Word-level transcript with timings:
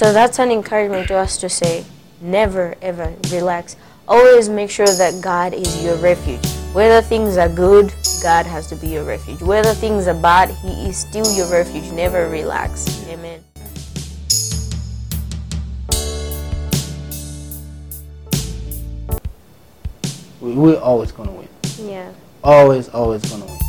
So 0.00 0.14
that's 0.14 0.38
an 0.38 0.50
encouragement 0.50 1.08
to 1.08 1.16
us 1.16 1.36
to 1.36 1.50
say, 1.50 1.84
never 2.22 2.74
ever 2.80 3.14
relax. 3.30 3.76
Always 4.08 4.48
make 4.48 4.70
sure 4.70 4.86
that 4.86 5.20
God 5.22 5.52
is 5.52 5.84
your 5.84 5.96
refuge. 5.96 6.40
Whether 6.72 7.02
things 7.02 7.36
are 7.36 7.50
good, 7.50 7.92
God 8.22 8.46
has 8.46 8.66
to 8.68 8.76
be 8.76 8.86
your 8.86 9.04
refuge. 9.04 9.42
Whether 9.42 9.74
things 9.74 10.08
are 10.08 10.14
bad, 10.14 10.48
He 10.62 10.88
is 10.88 10.96
still 10.96 11.30
your 11.36 11.52
refuge. 11.52 11.92
Never 11.92 12.30
relax. 12.30 13.06
Amen. 13.08 13.44
We, 20.40 20.54
we're 20.54 20.80
always 20.80 21.12
gonna 21.12 21.32
win. 21.32 21.48
Yeah. 21.78 22.10
Always, 22.42 22.88
always 22.88 23.20
gonna 23.30 23.44
win. 23.44 23.59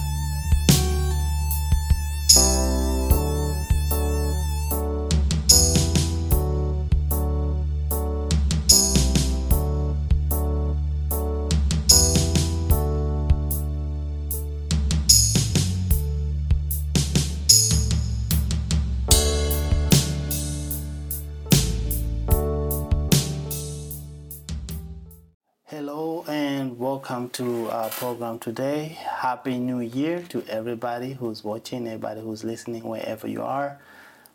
Welcome 27.12 27.30
to 27.30 27.70
our 27.72 27.90
program 27.90 28.40
today. 28.40 28.98
Happy 29.06 29.58
New 29.58 29.82
Year 29.82 30.24
to 30.30 30.46
everybody 30.48 31.12
who's 31.12 31.44
watching, 31.44 31.86
everybody 31.86 32.22
who's 32.22 32.46
listening, 32.46 32.84
wherever 32.84 33.28
you 33.28 33.44
are. 33.44 33.82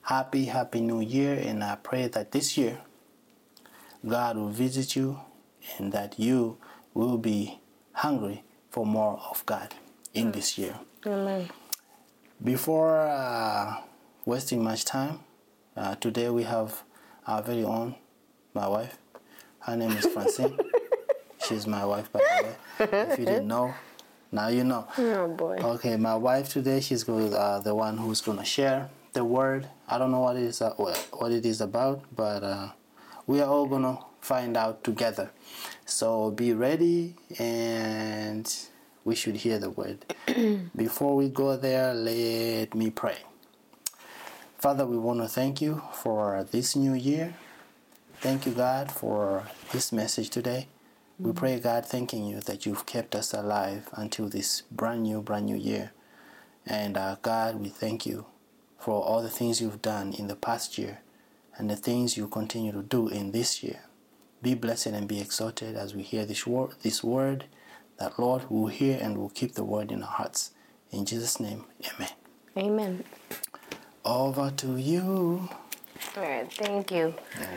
Happy, 0.02 0.44
happy 0.44 0.82
New 0.82 1.00
Year, 1.00 1.32
and 1.42 1.64
I 1.64 1.76
pray 1.76 2.08
that 2.08 2.32
this 2.32 2.58
year 2.58 2.82
God 4.06 4.36
will 4.36 4.50
visit 4.50 4.94
you 4.94 5.18
and 5.78 5.90
that 5.92 6.18
you 6.18 6.58
will 6.92 7.16
be 7.16 7.60
hungry 7.94 8.44
for 8.68 8.84
more 8.84 9.22
of 9.30 9.46
God 9.46 9.74
in 10.12 10.32
this 10.32 10.58
year. 10.58 10.78
Amen. 11.06 11.48
Before 12.44 13.08
uh, 13.08 13.76
wasting 14.26 14.62
much 14.62 14.84
time, 14.84 15.20
uh, 15.78 15.94
today 15.94 16.28
we 16.28 16.42
have 16.42 16.82
our 17.26 17.40
very 17.42 17.64
own, 17.64 17.94
my 18.52 18.68
wife. 18.68 18.98
Her 19.60 19.78
name 19.78 19.92
is 19.92 20.04
Francine. 20.04 20.58
She's 21.48 21.66
my 21.66 21.84
wife, 21.84 22.10
by 22.12 22.18
the 22.18 22.44
way. 22.44 22.56
If 22.78 23.18
you 23.18 23.24
didn't 23.24 23.48
know, 23.48 23.74
now 24.32 24.48
you 24.48 24.64
know. 24.64 24.86
Oh 24.98 25.28
boy. 25.28 25.56
Okay, 25.56 25.96
my 25.96 26.14
wife 26.16 26.48
today, 26.50 26.80
she's 26.80 27.04
going, 27.04 27.32
uh, 27.34 27.60
the 27.60 27.74
one 27.74 27.96
who's 27.96 28.20
going 28.20 28.38
to 28.38 28.44
share 28.44 28.90
the 29.12 29.24
word. 29.24 29.66
I 29.88 29.98
don't 29.98 30.10
know 30.10 30.20
what 30.20 30.36
it 30.36 30.42
is, 30.42 30.60
uh, 30.60 30.74
what 30.74 31.32
it 31.32 31.46
is 31.46 31.60
about, 31.60 32.02
but 32.14 32.42
uh, 32.42 32.68
we 33.26 33.40
are 33.40 33.48
all 33.48 33.66
going 33.66 33.82
to 33.82 33.98
find 34.20 34.56
out 34.56 34.84
together. 34.84 35.30
So 35.86 36.30
be 36.30 36.52
ready, 36.52 37.14
and 37.38 38.52
we 39.04 39.14
should 39.14 39.36
hear 39.36 39.58
the 39.58 39.70
word. 39.70 40.04
Before 40.76 41.16
we 41.16 41.28
go 41.28 41.56
there, 41.56 41.94
let 41.94 42.74
me 42.74 42.90
pray. 42.90 43.18
Father, 44.58 44.84
we 44.84 44.98
want 44.98 45.20
to 45.20 45.28
thank 45.28 45.60
you 45.60 45.82
for 45.92 46.44
this 46.50 46.74
new 46.74 46.94
year. 46.94 47.34
Thank 48.20 48.46
you, 48.46 48.52
God, 48.52 48.90
for 48.90 49.44
this 49.72 49.92
message 49.92 50.30
today. 50.30 50.66
We 51.18 51.32
pray, 51.32 51.58
God, 51.58 51.86
thanking 51.86 52.26
you 52.26 52.40
that 52.40 52.66
you've 52.66 52.84
kept 52.84 53.14
us 53.14 53.32
alive 53.32 53.88
until 53.94 54.28
this 54.28 54.62
brand 54.70 55.04
new, 55.04 55.22
brand 55.22 55.46
new 55.46 55.56
year. 55.56 55.92
And 56.66 56.98
uh, 56.98 57.16
God, 57.22 57.56
we 57.56 57.70
thank 57.70 58.04
you 58.04 58.26
for 58.78 59.02
all 59.02 59.22
the 59.22 59.30
things 59.30 59.60
you've 59.60 59.80
done 59.80 60.12
in 60.12 60.26
the 60.26 60.36
past 60.36 60.76
year 60.76 60.98
and 61.56 61.70
the 61.70 61.76
things 61.76 62.18
you 62.18 62.28
continue 62.28 62.70
to 62.72 62.82
do 62.82 63.08
in 63.08 63.32
this 63.32 63.62
year. 63.62 63.80
Be 64.42 64.52
blessed 64.54 64.88
and 64.88 65.08
be 65.08 65.18
exalted 65.18 65.74
as 65.74 65.94
we 65.94 66.02
hear 66.02 66.26
this 66.26 66.46
word, 66.46 66.72
this 66.82 67.02
word 67.02 67.46
that 67.98 68.18
Lord 68.18 68.50
will 68.50 68.66
hear 68.66 68.98
and 69.00 69.16
will 69.16 69.30
keep 69.30 69.54
the 69.54 69.64
word 69.64 69.90
in 69.90 70.02
our 70.02 70.10
hearts. 70.10 70.50
In 70.90 71.06
Jesus' 71.06 71.40
name, 71.40 71.64
amen. 71.94 72.10
Amen. 72.58 73.04
Over 74.04 74.50
to 74.50 74.76
you. 74.76 75.48
All 76.16 76.22
right. 76.22 76.50
Thank 76.50 76.92
you. 76.92 77.14
You're 77.38 77.48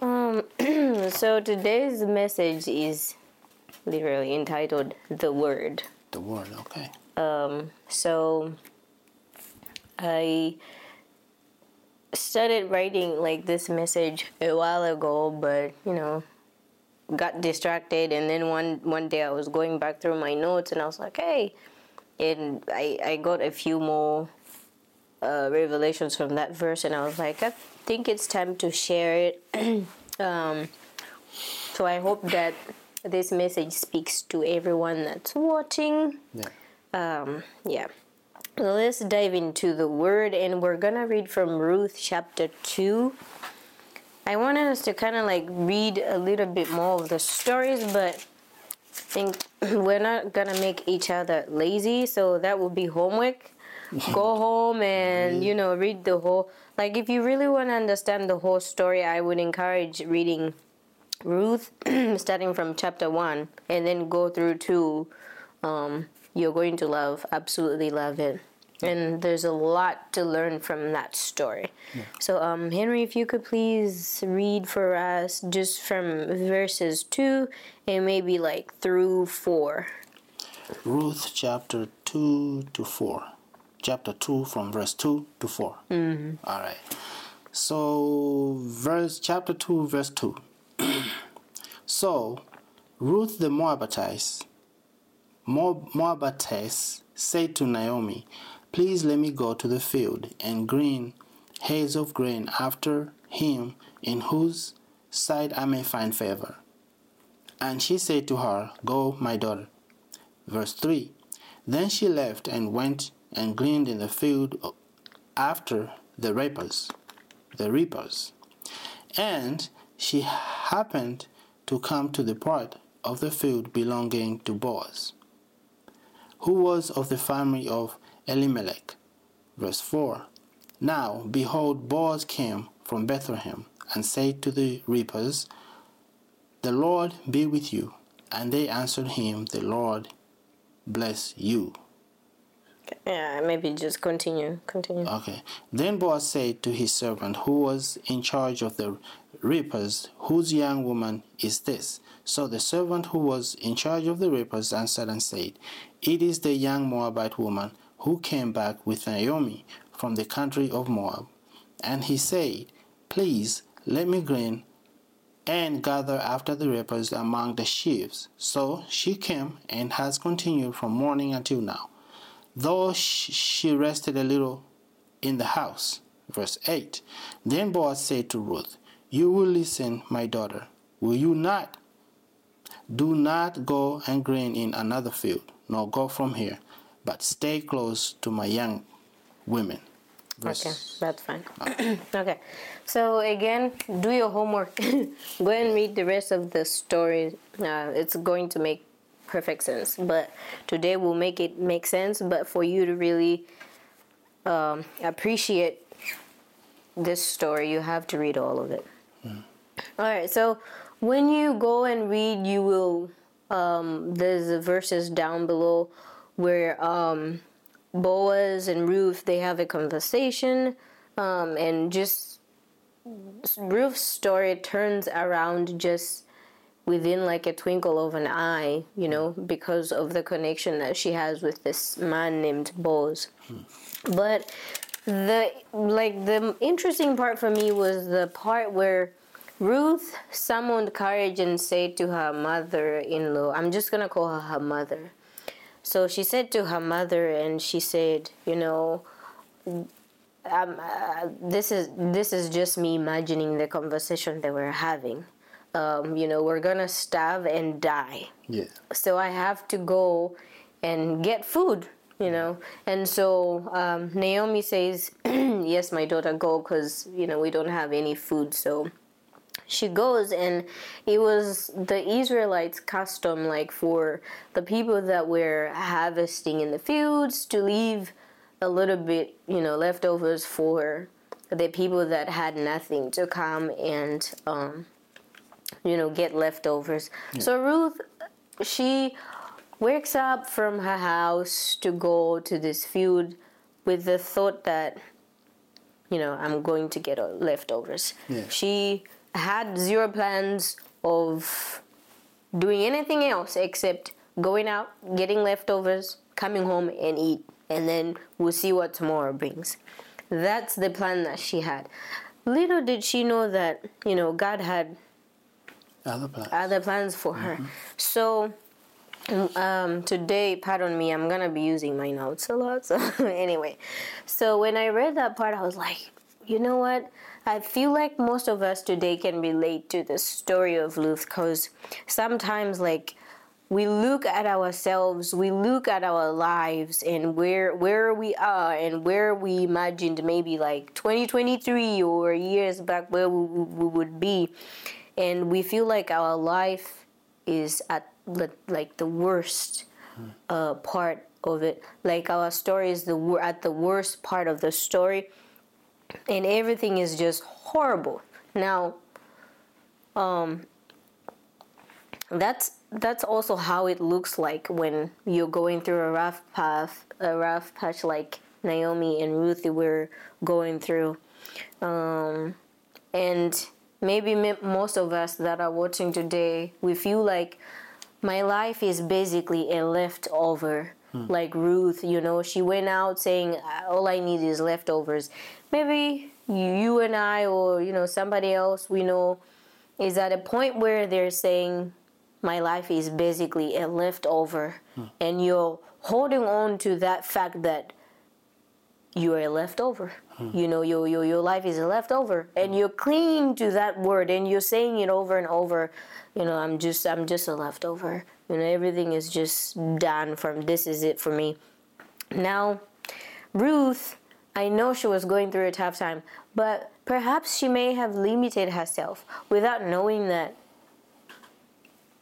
welcome. 0.00 0.48
Um, 0.58 1.10
so 1.10 1.38
today's 1.38 2.02
message 2.02 2.66
is 2.66 3.14
literally 3.86 4.34
entitled 4.34 4.94
"The 5.08 5.32
Word." 5.32 5.84
The 6.10 6.18
word, 6.20 6.48
okay. 6.60 6.90
Um, 7.16 7.70
so 7.86 8.54
I 10.00 10.56
started 12.12 12.70
writing 12.72 13.20
like 13.20 13.46
this 13.46 13.68
message 13.68 14.32
a 14.40 14.52
while 14.52 14.82
ago, 14.82 15.30
but 15.30 15.72
you 15.84 15.94
know, 15.94 16.24
got 17.14 17.40
distracted, 17.40 18.12
and 18.12 18.28
then 18.28 18.48
one 18.48 18.80
one 18.82 19.08
day 19.08 19.22
I 19.22 19.30
was 19.30 19.46
going 19.46 19.78
back 19.78 20.00
through 20.00 20.18
my 20.18 20.34
notes, 20.34 20.72
and 20.72 20.82
I 20.82 20.86
was 20.86 20.98
like, 20.98 21.18
hey, 21.18 21.54
and 22.18 22.64
I 22.66 22.98
I 23.04 23.16
got 23.16 23.40
a 23.40 23.52
few 23.52 23.78
more 23.78 24.28
uh, 25.22 25.50
revelations 25.52 26.16
from 26.16 26.34
that 26.34 26.56
verse, 26.56 26.84
and 26.84 26.96
I 26.96 27.04
was 27.04 27.18
like, 27.18 27.38
think 27.88 28.06
it's 28.06 28.26
time 28.26 28.54
to 28.54 28.70
share 28.70 29.16
it. 29.16 29.42
um, 30.20 30.68
so 31.72 31.86
I 31.86 32.00
hope 32.00 32.20
that 32.30 32.52
this 33.02 33.32
message 33.32 33.72
speaks 33.72 34.20
to 34.28 34.44
everyone 34.44 35.04
that's 35.04 35.34
watching. 35.34 36.18
Yeah. 36.34 36.50
Um, 36.92 37.44
yeah. 37.64 37.86
Let's 38.58 38.98
dive 38.98 39.32
into 39.32 39.74
the 39.74 39.88
word, 39.88 40.34
and 40.34 40.60
we're 40.60 40.76
gonna 40.76 41.06
read 41.06 41.30
from 41.30 41.56
Ruth 41.56 41.96
chapter 41.98 42.48
2. 42.64 43.14
I 44.26 44.36
wanted 44.36 44.66
us 44.66 44.82
to 44.82 44.92
kind 44.92 45.16
of 45.16 45.24
like 45.24 45.46
read 45.48 45.96
a 45.96 46.18
little 46.18 46.44
bit 46.44 46.70
more 46.70 47.00
of 47.00 47.08
the 47.08 47.18
stories, 47.18 47.90
but 47.90 48.16
I 48.16 49.00
think 49.16 49.46
we're 49.62 50.04
not 50.10 50.34
gonna 50.34 50.60
make 50.60 50.82
each 50.86 51.08
other 51.08 51.46
lazy, 51.48 52.04
so 52.04 52.38
that 52.38 52.58
will 52.58 52.74
be 52.82 52.84
homework. 52.84 53.50
Go 54.12 54.36
home 54.36 54.82
and 54.82 55.42
you 55.42 55.54
know 55.54 55.74
read 55.74 56.04
the 56.04 56.18
whole. 56.18 56.50
Like 56.76 56.96
if 56.96 57.08
you 57.08 57.22
really 57.22 57.48
want 57.48 57.70
to 57.70 57.74
understand 57.74 58.28
the 58.28 58.38
whole 58.38 58.60
story, 58.60 59.04
I 59.04 59.20
would 59.20 59.38
encourage 59.38 60.00
reading 60.00 60.54
Ruth, 61.24 61.72
starting 62.16 62.54
from 62.54 62.74
chapter 62.74 63.10
one, 63.10 63.48
and 63.68 63.86
then 63.86 64.08
go 64.08 64.28
through 64.28 64.58
two. 64.58 65.06
Um, 65.62 66.06
you're 66.34 66.52
going 66.52 66.76
to 66.76 66.86
love, 66.86 67.26
absolutely 67.32 67.90
love 67.90 68.20
it. 68.20 68.40
And 68.80 69.22
there's 69.22 69.42
a 69.42 69.50
lot 69.50 70.12
to 70.12 70.22
learn 70.22 70.60
from 70.60 70.92
that 70.92 71.16
story. 71.16 71.72
So, 72.20 72.40
um, 72.40 72.70
Henry, 72.70 73.02
if 73.02 73.16
you 73.16 73.26
could 73.26 73.44
please 73.44 74.22
read 74.24 74.68
for 74.68 74.94
us 74.94 75.40
just 75.48 75.82
from 75.82 76.28
verses 76.28 77.02
two 77.02 77.48
and 77.88 78.06
maybe 78.06 78.38
like 78.38 78.72
through 78.74 79.26
four. 79.26 79.88
Ruth 80.84 81.32
chapter 81.34 81.88
2 82.04 82.66
to 82.74 82.84
4. 82.84 83.37
Chapter 83.82 84.12
2 84.12 84.44
from 84.46 84.72
verse 84.72 84.94
2 84.94 85.26
to 85.40 85.48
4. 85.48 85.76
Mm-hmm. 85.90 86.34
All 86.44 86.60
right. 86.60 86.78
So, 87.52 88.56
verse 88.60 89.18
chapter 89.18 89.54
2, 89.54 89.86
verse 89.88 90.10
2. 90.10 90.36
so, 91.86 92.40
Ruth 92.98 93.38
the 93.38 93.48
Moabitess, 93.48 94.42
Moab- 95.46 95.94
Moabitess 95.94 97.02
said 97.14 97.54
to 97.56 97.66
Naomi, 97.66 98.26
Please 98.72 99.04
let 99.04 99.18
me 99.18 99.30
go 99.30 99.54
to 99.54 99.66
the 99.66 99.80
field 99.80 100.34
and 100.40 100.68
glean 100.68 101.14
heads 101.62 101.96
of 101.96 102.12
grain 102.14 102.50
after 102.60 103.12
him 103.28 103.74
in 104.02 104.20
whose 104.22 104.74
sight 105.10 105.56
I 105.56 105.64
may 105.64 105.82
find 105.82 106.14
favor. 106.14 106.56
And 107.60 107.82
she 107.82 107.98
said 107.98 108.28
to 108.28 108.36
her, 108.36 108.70
Go, 108.84 109.16
my 109.18 109.36
daughter. 109.36 109.68
Verse 110.46 110.72
3 110.74 111.12
Then 111.66 111.88
she 111.88 112.08
left 112.08 112.46
and 112.46 112.72
went 112.72 113.10
and 113.32 113.56
gleaned 113.56 113.88
in 113.88 113.98
the 113.98 114.08
field 114.08 114.74
after 115.36 115.92
the 116.18 116.34
reapers, 116.34 116.90
the 117.56 117.70
reapers. 117.70 118.32
And 119.16 119.68
she 119.96 120.22
happened 120.22 121.26
to 121.66 121.78
come 121.78 122.10
to 122.12 122.22
the 122.22 122.34
part 122.34 122.76
of 123.04 123.20
the 123.20 123.30
field 123.30 123.72
belonging 123.72 124.40
to 124.40 124.52
Boaz, 124.52 125.12
who 126.40 126.52
was 126.52 126.90
of 126.90 127.08
the 127.08 127.18
family 127.18 127.68
of 127.68 127.96
Elimelech. 128.26 128.96
Verse 129.56 129.80
4 129.80 130.26
Now, 130.80 131.24
behold, 131.30 131.88
Boaz 131.88 132.24
came 132.24 132.68
from 132.84 133.06
Bethlehem 133.06 133.66
and 133.94 134.04
said 134.04 134.42
to 134.42 134.50
the 134.50 134.82
reapers, 134.86 135.48
The 136.62 136.72
Lord 136.72 137.14
be 137.28 137.46
with 137.46 137.72
you. 137.72 137.94
And 138.30 138.52
they 138.52 138.68
answered 138.68 139.08
him, 139.08 139.46
The 139.46 139.62
Lord 139.62 140.08
bless 140.86 141.34
you. 141.36 141.72
Yeah, 143.06 143.40
maybe 143.40 143.70
just 143.70 144.00
continue. 144.00 144.60
Continue. 144.66 145.06
Okay. 145.06 145.42
Then 145.72 145.98
Boaz 145.98 146.28
said 146.28 146.62
to 146.62 146.72
his 146.72 146.94
servant 146.94 147.36
who 147.38 147.60
was 147.60 147.98
in 148.06 148.22
charge 148.22 148.62
of 148.62 148.76
the 148.76 148.98
reapers, 149.40 150.08
Whose 150.18 150.52
young 150.52 150.84
woman 150.84 151.22
is 151.38 151.60
this? 151.60 152.00
So 152.24 152.46
the 152.46 152.60
servant 152.60 153.06
who 153.06 153.18
was 153.18 153.54
in 153.54 153.74
charge 153.74 154.06
of 154.06 154.18
the 154.18 154.30
reapers 154.30 154.72
answered 154.72 155.08
and 155.08 155.22
said, 155.22 155.58
It 156.02 156.22
is 156.22 156.40
the 156.40 156.52
young 156.52 156.88
Moabite 156.88 157.38
woman 157.38 157.72
who 158.00 158.18
came 158.20 158.52
back 158.52 158.86
with 158.86 159.06
Naomi 159.06 159.64
from 159.92 160.14
the 160.14 160.24
country 160.24 160.70
of 160.70 160.88
Moab. 160.88 161.26
And 161.82 162.04
he 162.04 162.16
said, 162.16 162.66
Please 163.08 163.62
let 163.86 164.06
me 164.08 164.20
glean 164.20 164.64
and 165.46 165.82
gather 165.82 166.18
after 166.18 166.54
the 166.54 166.68
reapers 166.68 167.10
among 167.10 167.56
the 167.56 167.64
sheaves. 167.64 168.28
So 168.36 168.84
she 168.88 169.14
came 169.14 169.58
and 169.68 169.94
has 169.94 170.18
continued 170.18 170.74
from 170.76 170.92
morning 170.92 171.32
until 171.34 171.60
now, 171.62 171.88
though 172.54 172.92
she 172.92 173.74
rested 173.74 174.16
a 174.16 174.24
little 174.24 174.64
in 175.22 175.38
the 175.38 175.44
house. 175.44 176.00
Verse 176.30 176.58
8 176.66 177.00
Then 177.44 177.72
Boaz 177.72 178.04
said 178.04 178.28
to 178.30 178.38
Ruth, 178.38 178.76
You 179.10 179.30
will 179.30 179.46
listen, 179.46 180.02
my 180.10 180.26
daughter, 180.26 180.66
will 181.00 181.16
you 181.16 181.34
not? 181.34 181.76
Do 182.94 183.14
not 183.14 183.66
go 183.66 184.02
and 184.06 184.24
glean 184.24 184.54
in 184.54 184.74
another 184.74 185.10
field, 185.10 185.52
nor 185.68 185.88
go 185.88 186.08
from 186.08 186.34
here, 186.34 186.58
but 187.04 187.22
stay 187.22 187.60
close 187.60 188.14
to 188.20 188.30
my 188.30 188.46
young 188.46 188.84
women. 189.46 189.80
Verse 190.38 190.64
okay, 190.64 190.76
that's 191.00 191.22
fine. 191.22 191.98
okay, 192.14 192.38
so 192.84 193.18
again, 193.20 193.72
do 194.00 194.10
your 194.10 194.30
homework. 194.30 194.74
go 195.38 195.50
and 195.50 195.74
read 195.74 195.96
the 195.96 196.04
rest 196.04 196.30
of 196.30 196.50
the 196.52 196.64
story. 196.64 197.36
Uh, 197.58 197.90
it's 197.92 198.14
going 198.14 198.48
to 198.50 198.58
make 198.60 198.84
perfect 199.28 199.62
sense. 199.62 199.96
But 199.96 200.32
today 200.66 200.96
we'll 200.96 201.14
make 201.14 201.38
it 201.38 201.58
make 201.58 201.86
sense. 201.86 202.20
But 202.20 202.48
for 202.48 202.64
you 202.64 202.86
to 202.86 202.94
really 202.96 203.44
um, 204.44 204.84
appreciate 205.02 205.86
this 206.96 207.24
story, 207.24 207.70
you 207.70 207.80
have 207.80 208.06
to 208.08 208.18
read 208.18 208.36
all 208.36 208.58
of 208.58 208.72
it. 208.72 208.84
Mm. 209.24 209.44
All 209.98 210.04
right, 210.04 210.28
so 210.28 210.58
when 211.00 211.28
you 211.28 211.54
go 211.54 211.84
and 211.84 212.10
read, 212.10 212.46
you 212.46 212.62
will. 212.62 213.10
Um, 213.50 214.14
there's 214.14 214.62
verses 214.62 215.08
down 215.08 215.46
below 215.46 215.88
where 216.36 216.82
um, 216.84 217.40
Boaz 217.94 218.68
and 218.68 218.86
Ruth 218.86 219.24
they 219.24 219.38
have 219.38 219.58
a 219.58 219.64
conversation, 219.64 220.76
um, 221.16 221.56
and 221.56 221.90
just 221.90 222.40
Ruth's 223.56 224.02
story 224.02 224.54
turns 224.56 225.08
around 225.08 225.80
just 225.80 226.24
within 226.88 227.26
like 227.26 227.46
a 227.46 227.52
twinkle 227.52 228.04
of 228.04 228.14
an 228.14 228.26
eye, 228.26 228.82
you 228.96 229.08
know, 229.08 229.30
because 229.46 229.92
of 229.92 230.14
the 230.14 230.22
connection 230.22 230.78
that 230.78 230.96
she 230.96 231.12
has 231.12 231.42
with 231.42 231.62
this 231.62 231.98
man 231.98 232.40
named 232.40 232.72
Boaz. 232.76 233.28
Hmm. 233.46 233.58
But 234.16 234.50
the 235.04 235.52
like 235.72 236.24
the 236.24 236.56
interesting 236.60 237.16
part 237.16 237.38
for 237.38 237.50
me 237.50 237.70
was 237.72 238.08
the 238.08 238.30
part 238.34 238.72
where 238.72 239.12
Ruth 239.60 240.16
summoned 240.30 240.94
courage 240.94 241.38
and 241.40 241.60
said 241.60 241.96
to 241.98 242.06
her 242.08 242.32
mother-in-law, 242.32 243.52
I'm 243.52 243.70
just 243.70 243.90
gonna 243.90 244.08
call 244.08 244.28
her 244.28 244.40
her 244.40 244.60
mother. 244.60 245.10
So 245.82 246.08
she 246.08 246.22
said 246.22 246.50
to 246.52 246.66
her 246.66 246.80
mother, 246.80 247.28
and 247.28 247.60
she 247.60 247.80
said, 247.80 248.30
you 248.46 248.56
know, 248.56 249.02
um, 249.66 249.84
uh, 250.44 251.28
this 251.40 251.70
is 251.72 251.90
this 251.96 252.32
is 252.32 252.48
just 252.48 252.78
me 252.78 252.94
imagining 252.94 253.58
the 253.58 253.66
conversation 253.66 254.40
they 254.40 254.50
were 254.50 254.72
having. 254.72 255.24
Um, 255.74 256.16
you 256.16 256.26
know, 256.26 256.42
we're 256.42 256.60
gonna 256.60 256.88
starve 256.88 257.46
and 257.46 257.80
die. 257.80 258.28
Yeah. 258.48 258.64
So 258.92 259.18
I 259.18 259.28
have 259.28 259.68
to 259.68 259.78
go 259.78 260.36
and 260.82 261.22
get 261.22 261.44
food. 261.44 261.88
You 262.20 262.32
know, 262.32 262.58
and 262.84 263.08
so 263.08 263.70
um, 263.72 264.10
Naomi 264.12 264.60
says, 264.60 265.12
"Yes, 265.24 265.92
my 265.92 266.04
daughter, 266.04 266.32
go, 266.32 266.58
because 266.58 267.06
you 267.14 267.28
know 267.28 267.38
we 267.38 267.48
don't 267.52 267.68
have 267.68 267.92
any 267.92 268.16
food." 268.16 268.54
So 268.54 268.90
she 269.68 269.86
goes 269.86 270.32
and 270.32 270.64
it 271.06 271.20
was 271.20 271.70
the 271.76 272.08
Israelites 272.08 272.80
custom 272.80 273.46
like 273.46 273.70
for 273.70 274.20
the 274.54 274.62
people 274.62 275.00
that 275.02 275.28
were 275.28 275.70
harvesting 275.74 276.60
in 276.60 276.70
the 276.70 276.78
fields 276.78 277.44
to 277.46 277.62
leave 277.62 278.12
a 278.60 278.68
little 278.68 278.96
bit, 278.96 279.36
you 279.46 279.60
know, 279.60 279.76
leftovers 279.76 280.44
for 280.44 281.08
the 281.50 281.68
people 281.68 282.06
that 282.08 282.28
had 282.28 282.56
nothing 282.56 283.10
to 283.12 283.26
come 283.26 283.70
and 283.78 284.32
um, 284.46 284.86
you 285.88 285.96
know, 285.96 286.10
get 286.10 286.34
leftovers. 286.34 287.10
Yeah. 287.32 287.40
So 287.40 287.60
Ruth 287.60 288.00
she 288.62 289.14
wakes 289.78 290.14
up 290.16 290.50
from 290.50 290.80
her 290.80 290.98
house 290.98 291.76
to 291.76 291.92
go 291.92 292.40
to 292.40 292.58
this 292.58 292.84
field 292.84 293.36
with 293.84 294.04
the 294.04 294.18
thought 294.18 294.64
that 294.64 294.98
you 296.10 296.18
know, 296.18 296.32
I'm 296.32 296.62
going 296.62 296.88
to 296.90 296.98
get 296.98 297.18
leftovers. 297.40 298.14
Yeah. 298.28 298.44
She 298.48 299.04
had 299.34 299.76
zero 299.76 300.08
plans 300.08 300.76
of 301.04 301.82
doing 302.56 302.82
anything 302.82 303.24
else 303.24 303.56
except 303.56 304.12
going 304.40 304.68
out, 304.68 304.90
getting 305.16 305.42
leftovers, 305.42 306.16
coming 306.34 306.64
home 306.64 306.88
and 306.88 307.18
eat, 307.18 307.44
and 307.68 307.88
then 307.88 308.16
we'll 308.38 308.52
see 308.52 308.72
what 308.72 308.94
tomorrow 308.94 309.32
brings. 309.32 309.76
That's 310.30 310.74
the 310.74 310.90
plan 310.90 311.24
that 311.24 311.38
she 311.38 311.60
had. 311.60 311.88
Little 312.44 312.82
did 312.82 313.04
she 313.04 313.24
know 313.24 313.50
that, 313.50 313.84
you 314.06 314.14
know, 314.14 314.32
God 314.32 314.60
had 314.60 314.96
other 316.08 316.28
plans, 316.28 316.48
other 316.52 316.80
plans 316.80 317.14
for 317.14 317.34
her. 317.34 317.54
Mm-hmm. 317.54 317.64
So 317.96 318.52
um, 319.56 320.02
today, 320.02 320.56
pardon 320.56 320.96
me, 320.96 321.12
I'm 321.12 321.28
gonna 321.28 321.48
be 321.48 321.62
using 321.62 321.96
my 321.96 322.10
notes 322.10 322.48
a 322.48 322.56
lot. 322.56 322.86
So 322.86 322.96
anyway, 323.18 323.76
so 324.26 324.58
when 324.58 324.76
I 324.76 324.88
read 324.88 325.16
that 325.16 325.36
part, 325.36 325.54
I 325.54 325.62
was 325.62 325.76
like, 325.76 326.10
you 326.46 326.58
know 326.58 326.76
what? 326.78 327.10
I 327.44 327.60
feel 327.60 327.92
like 327.92 328.18
most 328.18 328.48
of 328.48 328.62
us 328.62 328.82
today 328.82 329.16
can 329.16 329.40
relate 329.40 329.88
to 329.90 330.02
the 330.02 330.18
story 330.18 330.76
of 330.76 330.96
Ruth 330.96 331.24
because 331.24 331.70
sometimes, 332.06 332.80
like, 332.80 333.14
we 333.70 333.86
look 333.86 334.24
at 334.24 334.46
ourselves, 334.46 335.34
we 335.34 335.50
look 335.50 335.88
at 335.88 336.02
our 336.02 336.32
lives 336.32 337.02
and 337.02 337.36
where 337.36 337.74
where 337.74 338.14
we 338.14 338.34
are 338.36 338.72
and 338.72 339.04
where 339.04 339.34
we 339.34 339.64
imagined 339.64 340.24
maybe 340.24 340.58
like 340.58 340.94
2023 340.94 342.02
or 342.02 342.32
years 342.32 342.80
back 342.80 343.10
where 343.10 343.28
we, 343.28 343.62
we 343.62 343.86
would 343.86 344.18
be, 344.18 344.48
and 345.18 345.50
we 345.50 345.62
feel 345.62 345.84
like 345.84 346.10
our 346.10 346.36
life 346.36 347.04
is 347.46 347.82
at 347.90 348.06
like 348.68 348.96
the 348.96 349.06
worst 349.06 349.84
uh, 350.48 350.74
part 350.74 351.26
of 351.44 351.62
it. 351.62 351.82
Like 352.04 352.30
our 352.30 352.50
story 352.50 352.90
is 352.90 353.04
the 353.04 353.38
at 353.42 353.60
the 353.62 353.72
worst 353.72 354.22
part 354.22 354.46
of 354.46 354.60
the 354.60 354.72
story 354.72 355.28
and 356.28 356.46
everything 356.46 356.98
is 356.98 357.16
just 357.16 357.42
horrible. 357.42 358.22
Now, 358.54 358.94
um, 360.14 360.66
that's 362.30 362.72
that's 362.92 363.24
also 363.24 363.56
how 363.56 363.86
it 363.86 364.00
looks 364.00 364.38
like 364.38 364.68
when 364.68 365.10
you're 365.26 365.48
going 365.48 365.80
through 365.80 366.00
a 366.00 366.10
rough 366.12 366.42
path, 366.54 367.04
a 367.20 367.36
rough 367.36 367.74
patch 367.74 368.04
like 368.04 368.38
Naomi 368.62 369.20
and 369.22 369.36
Ruthie 369.36 369.70
were 369.70 370.10
going 370.44 370.78
through, 370.78 371.16
um, 371.82 372.54
and 373.12 373.66
maybe 374.00 374.34
most 374.62 374.96
of 374.96 375.12
us 375.12 375.34
that 375.36 375.60
are 375.60 375.70
watching 375.70 376.12
today, 376.12 376.72
we 376.80 376.94
feel 376.94 377.22
like 377.22 377.58
my 378.22 378.42
life 378.42 378.82
is 378.82 379.00
basically 379.00 379.70
a 379.72 379.86
leftover. 379.86 380.94
Hmm. 381.12 381.26
Like 381.28 381.54
Ruth, 381.54 382.04
you 382.04 382.20
know, 382.20 382.42
she 382.42 382.60
went 382.60 382.88
out 382.88 383.18
saying, 383.18 383.56
All 383.88 384.06
I 384.08 384.20
need 384.20 384.40
is 384.40 384.60
leftovers 384.60 385.30
maybe 385.70 386.32
you 386.48 387.00
and 387.00 387.14
I 387.14 387.46
or 387.46 387.82
you 387.82 387.92
know 387.92 388.06
somebody 388.06 388.52
else 388.52 388.88
we 388.88 389.02
know 389.02 389.38
is 389.98 390.16
at 390.16 390.32
a 390.32 390.38
point 390.38 390.76
where 390.78 391.06
they're 391.06 391.30
saying 391.30 391.92
my 392.42 392.60
life 392.60 392.90
is 392.90 393.10
basically 393.10 393.76
a 393.76 393.88
leftover 393.88 394.80
hmm. 394.94 395.04
and 395.20 395.44
you're 395.44 395.78
holding 396.00 396.44
on 396.44 396.78
to 396.78 396.96
that 396.96 397.26
fact 397.26 397.62
that 397.62 397.92
you're 399.14 399.40
a 399.40 399.48
leftover 399.48 400.12
hmm. 400.30 400.56
you 400.56 400.68
know 400.68 400.82
your, 400.82 401.08
your 401.08 401.24
your 401.24 401.40
life 401.40 401.64
is 401.64 401.78
a 401.78 401.86
leftover 401.86 402.48
and 402.56 402.76
you're 402.76 402.88
clinging 402.88 403.54
to 403.54 403.70
that 403.70 403.98
word 403.98 404.30
and 404.30 404.48
you're 404.48 404.60
saying 404.60 404.98
it 405.00 405.08
over 405.08 405.38
and 405.38 405.46
over 405.46 405.90
you 406.34 406.44
know 406.44 406.56
i'm 406.56 406.78
just 406.78 407.06
i'm 407.06 407.26
just 407.26 407.48
a 407.48 407.54
leftover 407.54 408.24
you 408.48 408.56
know 408.56 408.64
everything 408.64 409.12
is 409.12 409.28
just 409.28 409.76
done 409.98 410.36
from 410.36 410.62
this 410.62 410.86
is 410.86 411.02
it 411.02 411.18
for 411.18 411.32
me 411.32 411.56
now 412.30 412.80
ruth 413.52 414.16
I 414.58 414.68
know 414.68 414.92
she 414.92 415.06
was 415.06 415.24
going 415.24 415.52
through 415.52 415.66
a 415.66 415.70
tough 415.70 415.96
time, 415.98 416.24
but 416.52 416.90
perhaps 417.04 417.56
she 417.56 417.68
may 417.68 417.94
have 417.94 418.16
limited 418.16 418.70
herself 418.70 419.24
without 419.48 419.86
knowing 419.86 420.26
that 420.26 420.56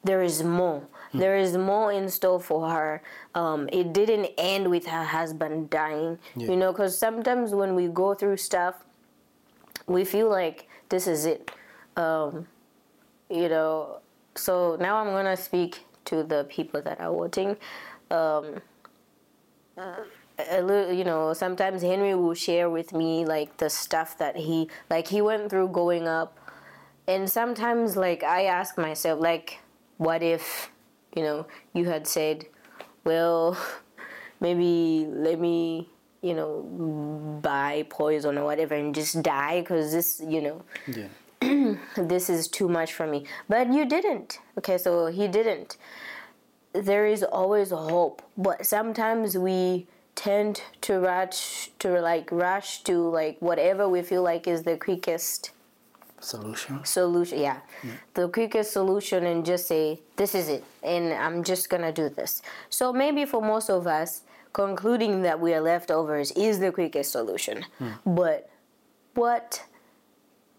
there 0.04 0.20
is 0.22 0.42
more. 0.42 0.82
There 1.18 1.36
is 1.36 1.56
more 1.56 1.92
in 1.92 2.08
store 2.08 2.40
for 2.40 2.68
her. 2.68 3.02
Um, 3.34 3.68
it 3.72 3.92
didn't 3.92 4.30
end 4.38 4.70
with 4.70 4.86
her 4.86 5.04
husband 5.04 5.70
dying, 5.70 6.18
yeah. 6.36 6.48
you 6.48 6.56
know, 6.56 6.72
because 6.72 6.98
sometimes 6.98 7.52
when 7.52 7.74
we 7.74 7.88
go 7.88 8.14
through 8.14 8.36
stuff, 8.36 8.84
we 9.86 10.04
feel 10.04 10.28
like 10.28 10.68
this 10.88 11.06
is 11.06 11.26
it. 11.26 11.50
Um, 11.96 12.46
you 13.30 13.48
know, 13.48 14.00
so 14.34 14.76
now 14.80 14.96
I'm 14.96 15.08
going 15.08 15.26
to 15.26 15.36
speak 15.36 15.80
to 16.06 16.22
the 16.22 16.44
people 16.48 16.82
that 16.82 17.00
are 17.00 17.12
voting. 17.12 17.56
Um, 18.10 18.60
a 20.38 20.62
little, 20.62 20.92
you 20.92 21.04
know, 21.04 21.32
sometimes 21.32 21.82
Henry 21.82 22.14
will 22.14 22.34
share 22.34 22.68
with 22.70 22.92
me 22.92 23.24
like 23.24 23.56
the 23.56 23.70
stuff 23.70 24.18
that 24.18 24.36
he 24.36 24.68
like 24.90 25.08
he 25.08 25.20
went 25.20 25.50
through 25.50 25.68
growing 25.68 26.06
up, 26.06 26.38
and 27.06 27.28
sometimes 27.30 27.96
like 27.96 28.22
I 28.22 28.44
ask 28.44 28.76
myself 28.76 29.20
like, 29.20 29.60
what 29.96 30.22
if, 30.22 30.70
you 31.16 31.22
know, 31.22 31.46
you 31.72 31.86
had 31.86 32.06
said, 32.06 32.46
well, 33.04 33.58
maybe 34.40 35.06
let 35.08 35.40
me, 35.40 35.88
you 36.20 36.34
know, 36.34 37.40
buy 37.42 37.86
poison 37.88 38.38
or 38.38 38.44
whatever 38.44 38.74
and 38.74 38.94
just 38.94 39.22
die 39.22 39.60
because 39.60 39.92
this, 39.92 40.22
you 40.24 40.42
know. 40.42 40.62
Yeah. 40.86 41.08
this 41.96 42.30
is 42.30 42.48
too 42.48 42.68
much 42.68 42.92
for 42.92 43.06
me. 43.06 43.24
But 43.48 43.72
you 43.72 43.86
didn't. 43.86 44.38
Okay, 44.58 44.78
so 44.78 45.06
he 45.06 45.26
didn't. 45.26 45.78
There 46.72 47.06
is 47.06 47.22
always 47.22 47.70
hope, 47.70 48.22
but 48.36 48.66
sometimes 48.66 49.38
we 49.38 49.86
tend 50.14 50.62
to 50.82 50.98
rush 50.98 51.70
to 51.78 52.00
like 52.00 52.30
rush 52.30 52.82
to 52.82 53.08
like 53.08 53.36
whatever 53.40 53.88
we 53.88 54.02
feel 54.02 54.22
like 54.22 54.46
is 54.46 54.62
the 54.62 54.76
quickest 54.76 55.52
Solution. 56.20 56.84
solution 56.84 57.38
yeah. 57.38 57.60
The 58.14 58.28
quickest 58.28 58.72
solution 58.72 59.26
and 59.26 59.44
just 59.44 59.66
say 59.68 60.00
this 60.16 60.34
is 60.34 60.48
it 60.48 60.64
and 60.82 61.12
i'm 61.12 61.44
just 61.44 61.68
gonna 61.68 61.92
do 61.92 62.08
this. 62.08 62.42
So 62.70 62.92
maybe 62.92 63.24
for 63.24 63.42
most 63.42 63.68
of 63.70 63.86
us 63.86 64.22
concluding 64.52 65.22
that 65.22 65.38
we 65.38 65.52
are 65.52 65.60
leftovers 65.60 66.32
is 66.32 66.58
the 66.58 66.72
quickest 66.72 67.12
solution. 67.12 67.64
But 68.06 68.48
what 69.14 69.62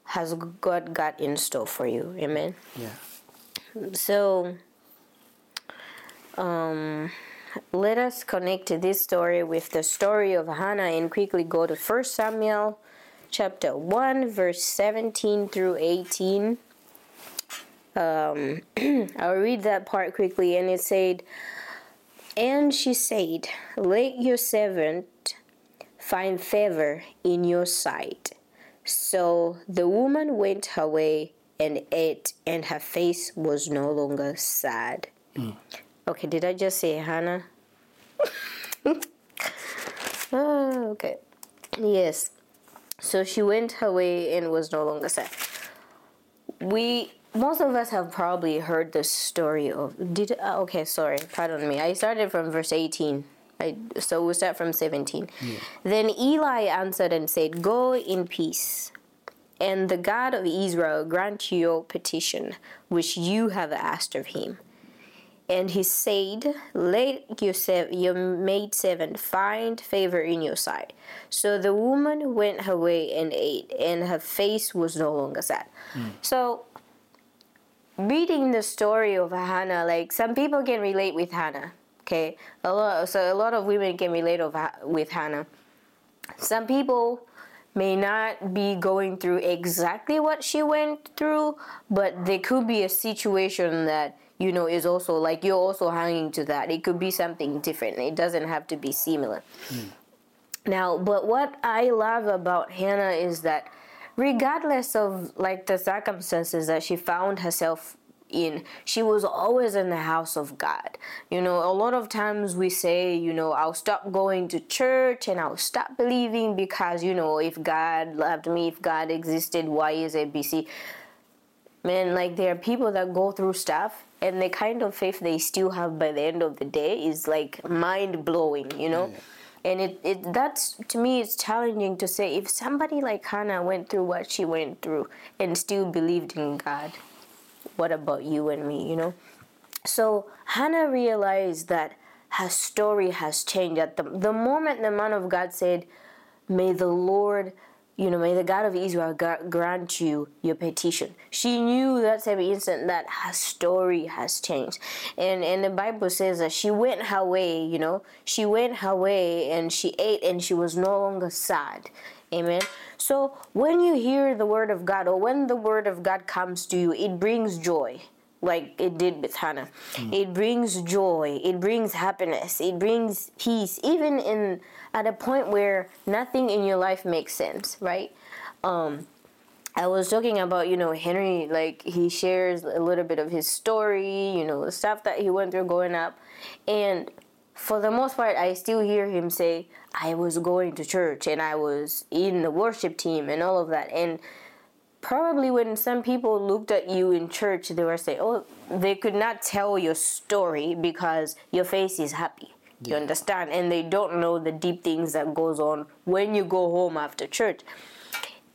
has 0.06 0.34
god 0.62 0.94
got 0.94 1.20
in 1.20 1.36
store 1.38 1.68
for 1.68 1.88
you? 1.88 2.16
Amen? 2.18 2.56
Yeah. 2.76 2.90
so 3.94 4.56
um, 6.38 7.12
let 7.72 7.98
us 7.98 8.24
connect 8.24 8.68
this 8.82 9.02
story 9.02 9.44
with 9.44 9.70
the 9.72 9.82
story 9.84 10.34
of 10.34 10.48
Hannah 10.48 10.84
and 10.84 11.10
quickly 11.10 11.44
go 11.44 11.66
to 11.66 11.76
1 11.76 12.04
Samuel 12.04 12.80
chapter 13.30 13.76
1, 13.76 14.30
verse 14.30 14.64
17 14.64 15.50
through 15.50 15.78
18. 15.78 16.58
Um, 17.96 18.62
I'll 19.18 19.36
read 19.36 19.64
that 19.64 19.86
part 19.86 20.16
quickly, 20.16 20.58
and 20.58 20.70
it 20.70 20.82
said, 20.82 21.24
And 22.36 22.74
she 22.74 22.94
said, 22.94 23.48
Let 23.76 24.22
your 24.22 24.38
servant 24.38 25.36
find 25.98 26.40
favor 26.40 27.04
in 27.24 27.44
your 27.44 27.66
sight. 27.66 28.32
So 28.86 29.58
the 29.68 29.90
woman 29.90 30.38
went 30.38 30.68
her 30.78 30.88
way 30.88 31.34
and 31.60 31.82
ate, 31.92 32.34
and 32.46 32.66
her 32.66 32.80
face 32.80 33.32
was 33.36 33.70
no 33.70 33.92
longer 33.92 34.36
sad. 34.36 35.08
Okay, 36.08 36.28
did 36.28 36.46
I 36.46 36.54
just 36.54 36.78
say 36.78 36.94
Hannah? 36.94 37.44
oh, 40.34 40.92
okay. 40.92 41.18
Yes. 41.78 42.32
So 43.00 43.24
she 43.24 43.42
went 43.42 43.74
her 43.74 43.92
way 43.92 44.36
and 44.36 44.52
was 44.52 44.72
no 44.72 44.84
longer 44.84 45.10
sad. 45.10 45.30
We 46.60 47.14
most 47.36 47.62
of 47.62 47.76
us 47.76 47.90
have 47.92 48.12
probably 48.12 48.60
heard 48.60 48.92
the 48.92 49.04
story 49.04 49.72
of 49.72 50.14
did 50.14 50.32
uh, 50.42 50.60
okay 50.62 50.84
sorry 50.86 51.20
pardon 51.32 51.68
me. 51.68 51.80
I 51.80 51.94
started 51.94 52.32
from 52.32 52.50
verse 52.50 52.74
18 52.74 53.24
I, 53.60 53.76
so 54.00 54.24
we'll 54.24 54.34
start 54.34 54.58
from 54.58 54.74
17 54.74 55.30
then 55.84 56.10
Eli 56.10 56.62
answered 56.62 57.14
and 57.14 57.30
said 57.30 57.62
go 57.62 57.96
in 57.96 58.28
peace 58.28 58.92
and 59.60 59.90
the 59.90 59.98
God 59.98 60.34
of 60.34 60.46
Israel 60.46 61.06
grant 61.06 61.52
you 61.52 61.60
your 61.60 61.84
petition 61.84 62.56
which 62.88 63.18
you 63.18 63.50
have 63.50 63.72
asked 63.72 64.16
of 64.16 64.28
him 64.28 64.58
and 65.50 65.72
he 65.72 65.84
said, 65.84 66.54
Let 66.74 67.42
your, 67.42 67.54
sev- 67.54 67.94
your 67.94 68.14
maid 68.14 68.76
servant 68.76 69.20
find 69.20 69.80
favor 69.80 70.20
in 70.20 70.42
your 70.42 70.56
sight. 70.56 70.94
So 71.30 71.58
the 71.58 71.74
woman 71.74 72.36
went 72.36 72.62
her 72.62 72.78
way 72.78 73.14
and 73.14 73.32
ate, 73.34 73.72
and 73.80 74.08
her 74.08 74.20
face 74.20 74.76
was 74.76 74.96
no 74.98 75.14
longer 75.14 75.42
sad. 75.42 75.68
Hmm. 75.94 76.10
So, 76.22 76.66
reading 77.98 78.52
the 78.52 78.62
story 78.62 79.16
of 79.16 79.32
Hannah, 79.32 79.86
like 79.86 80.12
some 80.12 80.36
people 80.36 80.64
can 80.64 80.82
relate 80.82 81.16
with 81.16 81.32
Hannah. 81.32 81.72
Okay, 82.02 82.38
a 82.64 82.74
lot. 82.74 83.10
So 83.10 83.34
a 83.34 83.36
lot 83.36 83.54
of 83.54 83.66
women 83.66 83.98
can 83.98 84.12
relate 84.12 84.40
of, 84.40 84.56
with 84.84 85.10
Hannah. 85.10 85.46
Some 86.38 86.68
people 86.68 87.28
may 87.76 87.96
not 87.96 88.54
be 88.54 88.76
going 88.76 89.18
through 89.18 89.38
exactly 89.38 90.20
what 90.20 90.44
she 90.44 90.64
went 90.64 91.12
through, 91.16 91.58
but 91.90 92.26
there 92.26 92.40
could 92.40 92.66
be 92.66 92.84
a 92.84 92.90
situation 92.90 93.86
that 93.86 94.18
you 94.38 94.52
know 94.52 94.68
is 94.68 94.86
also 94.86 95.16
like 95.18 95.44
you're 95.44 95.56
also 95.56 95.90
hanging 95.90 96.32
to 96.32 96.44
that. 96.46 96.72
It 96.72 96.84
could 96.84 97.00
be 97.00 97.12
something 97.12 97.60
different. 97.62 97.98
It 98.00 98.16
doesn't 98.16 98.48
have 98.48 98.68
to 98.68 98.78
be 98.78 98.92
similar. 98.92 99.44
Hmm. 99.70 99.88
Now, 100.66 100.98
but 100.98 101.28
what 101.28 101.56
I 101.64 101.90
love 101.90 102.28
about 102.28 102.72
Hannah 102.72 103.12
is 103.12 103.42
that 103.42 103.68
regardless 104.18 104.96
of 104.96 105.32
like 105.38 105.66
the 105.68 105.78
circumstances 105.78 106.68
that 106.68 106.84
she 106.84 106.96
found 106.96 107.40
herself 107.40 107.96
in 108.30 108.64
she 108.84 109.02
was 109.02 109.24
always 109.24 109.74
in 109.76 109.90
the 109.90 109.96
house 109.96 110.36
of 110.36 110.58
god 110.58 110.98
you 111.32 111.42
know 111.42 111.60
a 111.60 111.72
lot 111.72 111.94
of 111.94 112.10
times 112.10 112.58
we 112.58 112.70
say 112.70 113.16
you 113.16 113.32
know 113.32 113.54
i'll 113.54 113.74
stop 113.74 114.12
going 114.12 114.50
to 114.50 114.60
church 114.60 115.30
and 115.30 115.40
i'll 115.40 115.56
stop 115.56 115.96
believing 115.96 116.56
because 116.56 117.04
you 117.04 117.14
know 117.14 117.38
if 117.38 117.62
god 117.64 118.16
loved 118.16 118.48
me 118.48 118.68
if 118.68 118.82
god 118.82 119.10
existed 119.10 119.66
why 119.66 119.92
is 119.92 120.14
abc 120.14 120.68
man 121.86 122.14
like 122.14 122.36
there 122.36 122.52
are 122.52 122.56
people 122.56 122.92
that 122.92 123.14
go 123.14 123.32
through 123.32 123.54
stuff 123.54 124.07
and 124.22 124.42
the 124.42 124.50
kind 124.50 124.82
of 124.82 124.96
faith 124.96 125.20
they 125.20 125.38
still 125.38 125.72
have 125.72 126.00
by 126.00 126.12
the 126.12 126.22
end 126.22 126.42
of 126.42 126.58
the 126.58 126.66
day 126.66 127.06
is 127.06 127.28
like 127.28 127.68
mind 127.70 128.26
blowing 128.26 128.70
you 128.80 128.90
know? 128.90 129.14
And 129.66 129.82
it, 129.82 130.00
it 130.04 130.34
that's 130.34 130.76
to 130.88 130.98
me 130.98 131.20
it's 131.20 131.36
challenging 131.36 131.98
to 131.98 132.08
say 132.08 132.36
if 132.36 132.50
somebody 132.50 133.02
like 133.02 133.26
hannah 133.26 133.62
went 133.62 133.90
through 133.90 134.04
what 134.04 134.32
she 134.32 134.46
went 134.46 134.82
through 134.82 135.10
and 135.40 135.58
still 135.58 135.86
believed 135.92 136.38
in 136.38 136.58
god 136.58 136.94
what 137.76 137.92
about 137.92 138.24
you 138.24 138.50
and 138.50 138.68
me 138.68 138.90
you 138.90 138.96
know? 138.96 139.14
So 139.86 140.26
hannah 140.46 140.90
realized 140.90 141.68
that 141.70 141.94
her 142.30 142.50
story 142.50 143.12
has 143.12 143.44
changed. 143.44 143.80
At 143.80 143.96
the, 143.96 144.04
the 144.04 144.34
moment 144.34 144.82
the 144.82 144.92
man 144.92 145.14
of 145.14 145.30
god 145.30 145.54
said 145.54 145.86
may 146.48 146.72
the 146.72 146.88
lord 146.88 147.54
you 147.98 148.12
know 148.12 148.20
may 148.20 148.34
the 148.34 148.44
god 148.44 148.64
of 148.66 148.76
israel 148.76 149.14
grant 149.14 150.00
you 150.00 150.30
your 150.42 150.56
petition. 150.56 151.16
She 151.32 151.60
knew 151.60 152.02
that 152.02 152.22
same 152.22 152.40
instant 152.40 152.88
that 152.88 153.06
her 153.10 153.34
story 153.34 154.06
has 154.06 154.40
changed. 154.40 154.80
And 155.18 155.44
and 155.44 155.64
the 155.64 155.70
bible 155.70 156.10
says 156.10 156.40
that 156.40 156.52
she 156.52 156.72
went 156.72 157.02
her 157.04 157.26
way 157.26 157.66
you 157.66 157.80
know. 157.80 158.04
She 158.24 158.46
went 158.46 158.78
her 158.78 158.96
way 158.96 159.52
and 159.52 159.74
she 159.74 159.90
ate 160.00 160.24
and 160.24 160.42
she 160.42 160.54
was 160.54 160.78
no 160.78 161.00
longer 161.00 161.30
sad. 161.30 161.90
Amen. 162.32 162.62
So 162.98 163.38
when 163.54 163.80
you 163.80 163.96
hear 163.96 164.36
the 164.36 164.46
word 164.46 164.70
of 164.70 164.86
god 164.86 165.08
or 165.08 165.20
when 165.20 165.48
the 165.48 165.56
word 165.56 165.88
of 165.88 166.04
god 166.04 166.28
comes 166.28 166.66
to 166.68 166.78
you 166.78 166.94
it 166.94 167.20
brings 167.20 167.58
joy 167.58 168.02
like 168.42 168.80
it 168.80 168.98
did 168.98 169.22
with 169.22 169.36
Hannah. 169.36 169.68
Hmm. 169.96 170.14
It 170.14 170.34
brings 170.34 170.82
joy, 170.82 171.40
it 171.44 171.60
brings 171.60 171.94
happiness, 171.94 172.62
it 172.62 172.78
brings 172.78 173.32
peace, 173.38 173.80
even 173.84 174.20
in 174.20 174.62
at 174.94 175.08
a 175.08 175.14
point 175.14 175.50
where 175.50 175.90
nothing 176.06 176.50
in 176.50 176.64
your 176.64 176.78
life 176.78 177.06
makes 177.06 177.34
sense, 177.34 177.78
right? 177.80 178.12
Um, 178.64 179.08
I 179.76 179.86
was 179.86 180.10
talking 180.10 180.40
about, 180.40 180.70
you 180.70 180.76
know, 180.76 180.92
Henry, 180.92 181.48
like 181.48 181.84
he 181.84 182.10
shares 182.10 182.64
a 182.64 182.80
little 182.80 183.04
bit 183.04 183.20
of 183.20 183.30
his 183.30 183.46
story, 183.46 184.32
you 184.32 184.44
know, 184.44 184.66
the 184.66 184.72
stuff 184.72 185.04
that 185.04 185.20
he 185.20 185.30
went 185.30 185.52
through 185.52 185.66
growing 185.66 185.94
up. 185.94 186.18
And 186.68 187.12
for 187.54 187.80
the 187.80 187.92
most 187.92 188.18
part, 188.18 188.38
I 188.38 188.56
still 188.56 188.80
hear 188.80 189.08
him 189.08 189.30
say, 189.30 189.68
I 189.94 190.16
was 190.16 190.40
going 190.40 190.74
to 190.74 190.86
church 190.86 191.28
and 191.28 191.42
I 191.42 191.56
was 191.56 192.06
in 192.10 192.42
the 192.42 192.50
worship 192.50 192.98
team 192.98 193.30
and 193.30 193.44
all 193.44 193.60
of 193.60 193.70
that. 193.70 193.92
And 193.92 194.20
probably 195.02 195.52
when 195.52 195.76
some 195.76 196.02
people 196.02 196.46
looked 196.46 196.72
at 196.72 196.90
you 196.90 197.12
in 197.12 197.30
church, 197.30 197.70
they 197.70 197.84
were 197.84 197.98
saying, 197.98 198.20
oh, 198.20 198.46
they 198.70 198.96
could 198.96 199.16
not 199.16 199.44
tell 199.44 199.78
your 199.78 199.96
story 199.96 200.74
because 200.74 201.36
your 201.52 201.66
face 201.66 202.00
is 202.00 202.14
happy. 202.14 202.54
You 202.84 202.96
understand? 202.96 203.50
And 203.50 203.72
they 203.72 203.84
don't 203.84 204.20
know 204.20 204.38
the 204.38 204.52
deep 204.52 204.84
things 204.84 205.14
that 205.14 205.34
goes 205.34 205.60
on 205.60 205.88
when 206.06 206.36
you 206.36 206.44
go 206.44 206.72
home 206.72 206.98
after 206.98 207.26
church. 207.26 207.62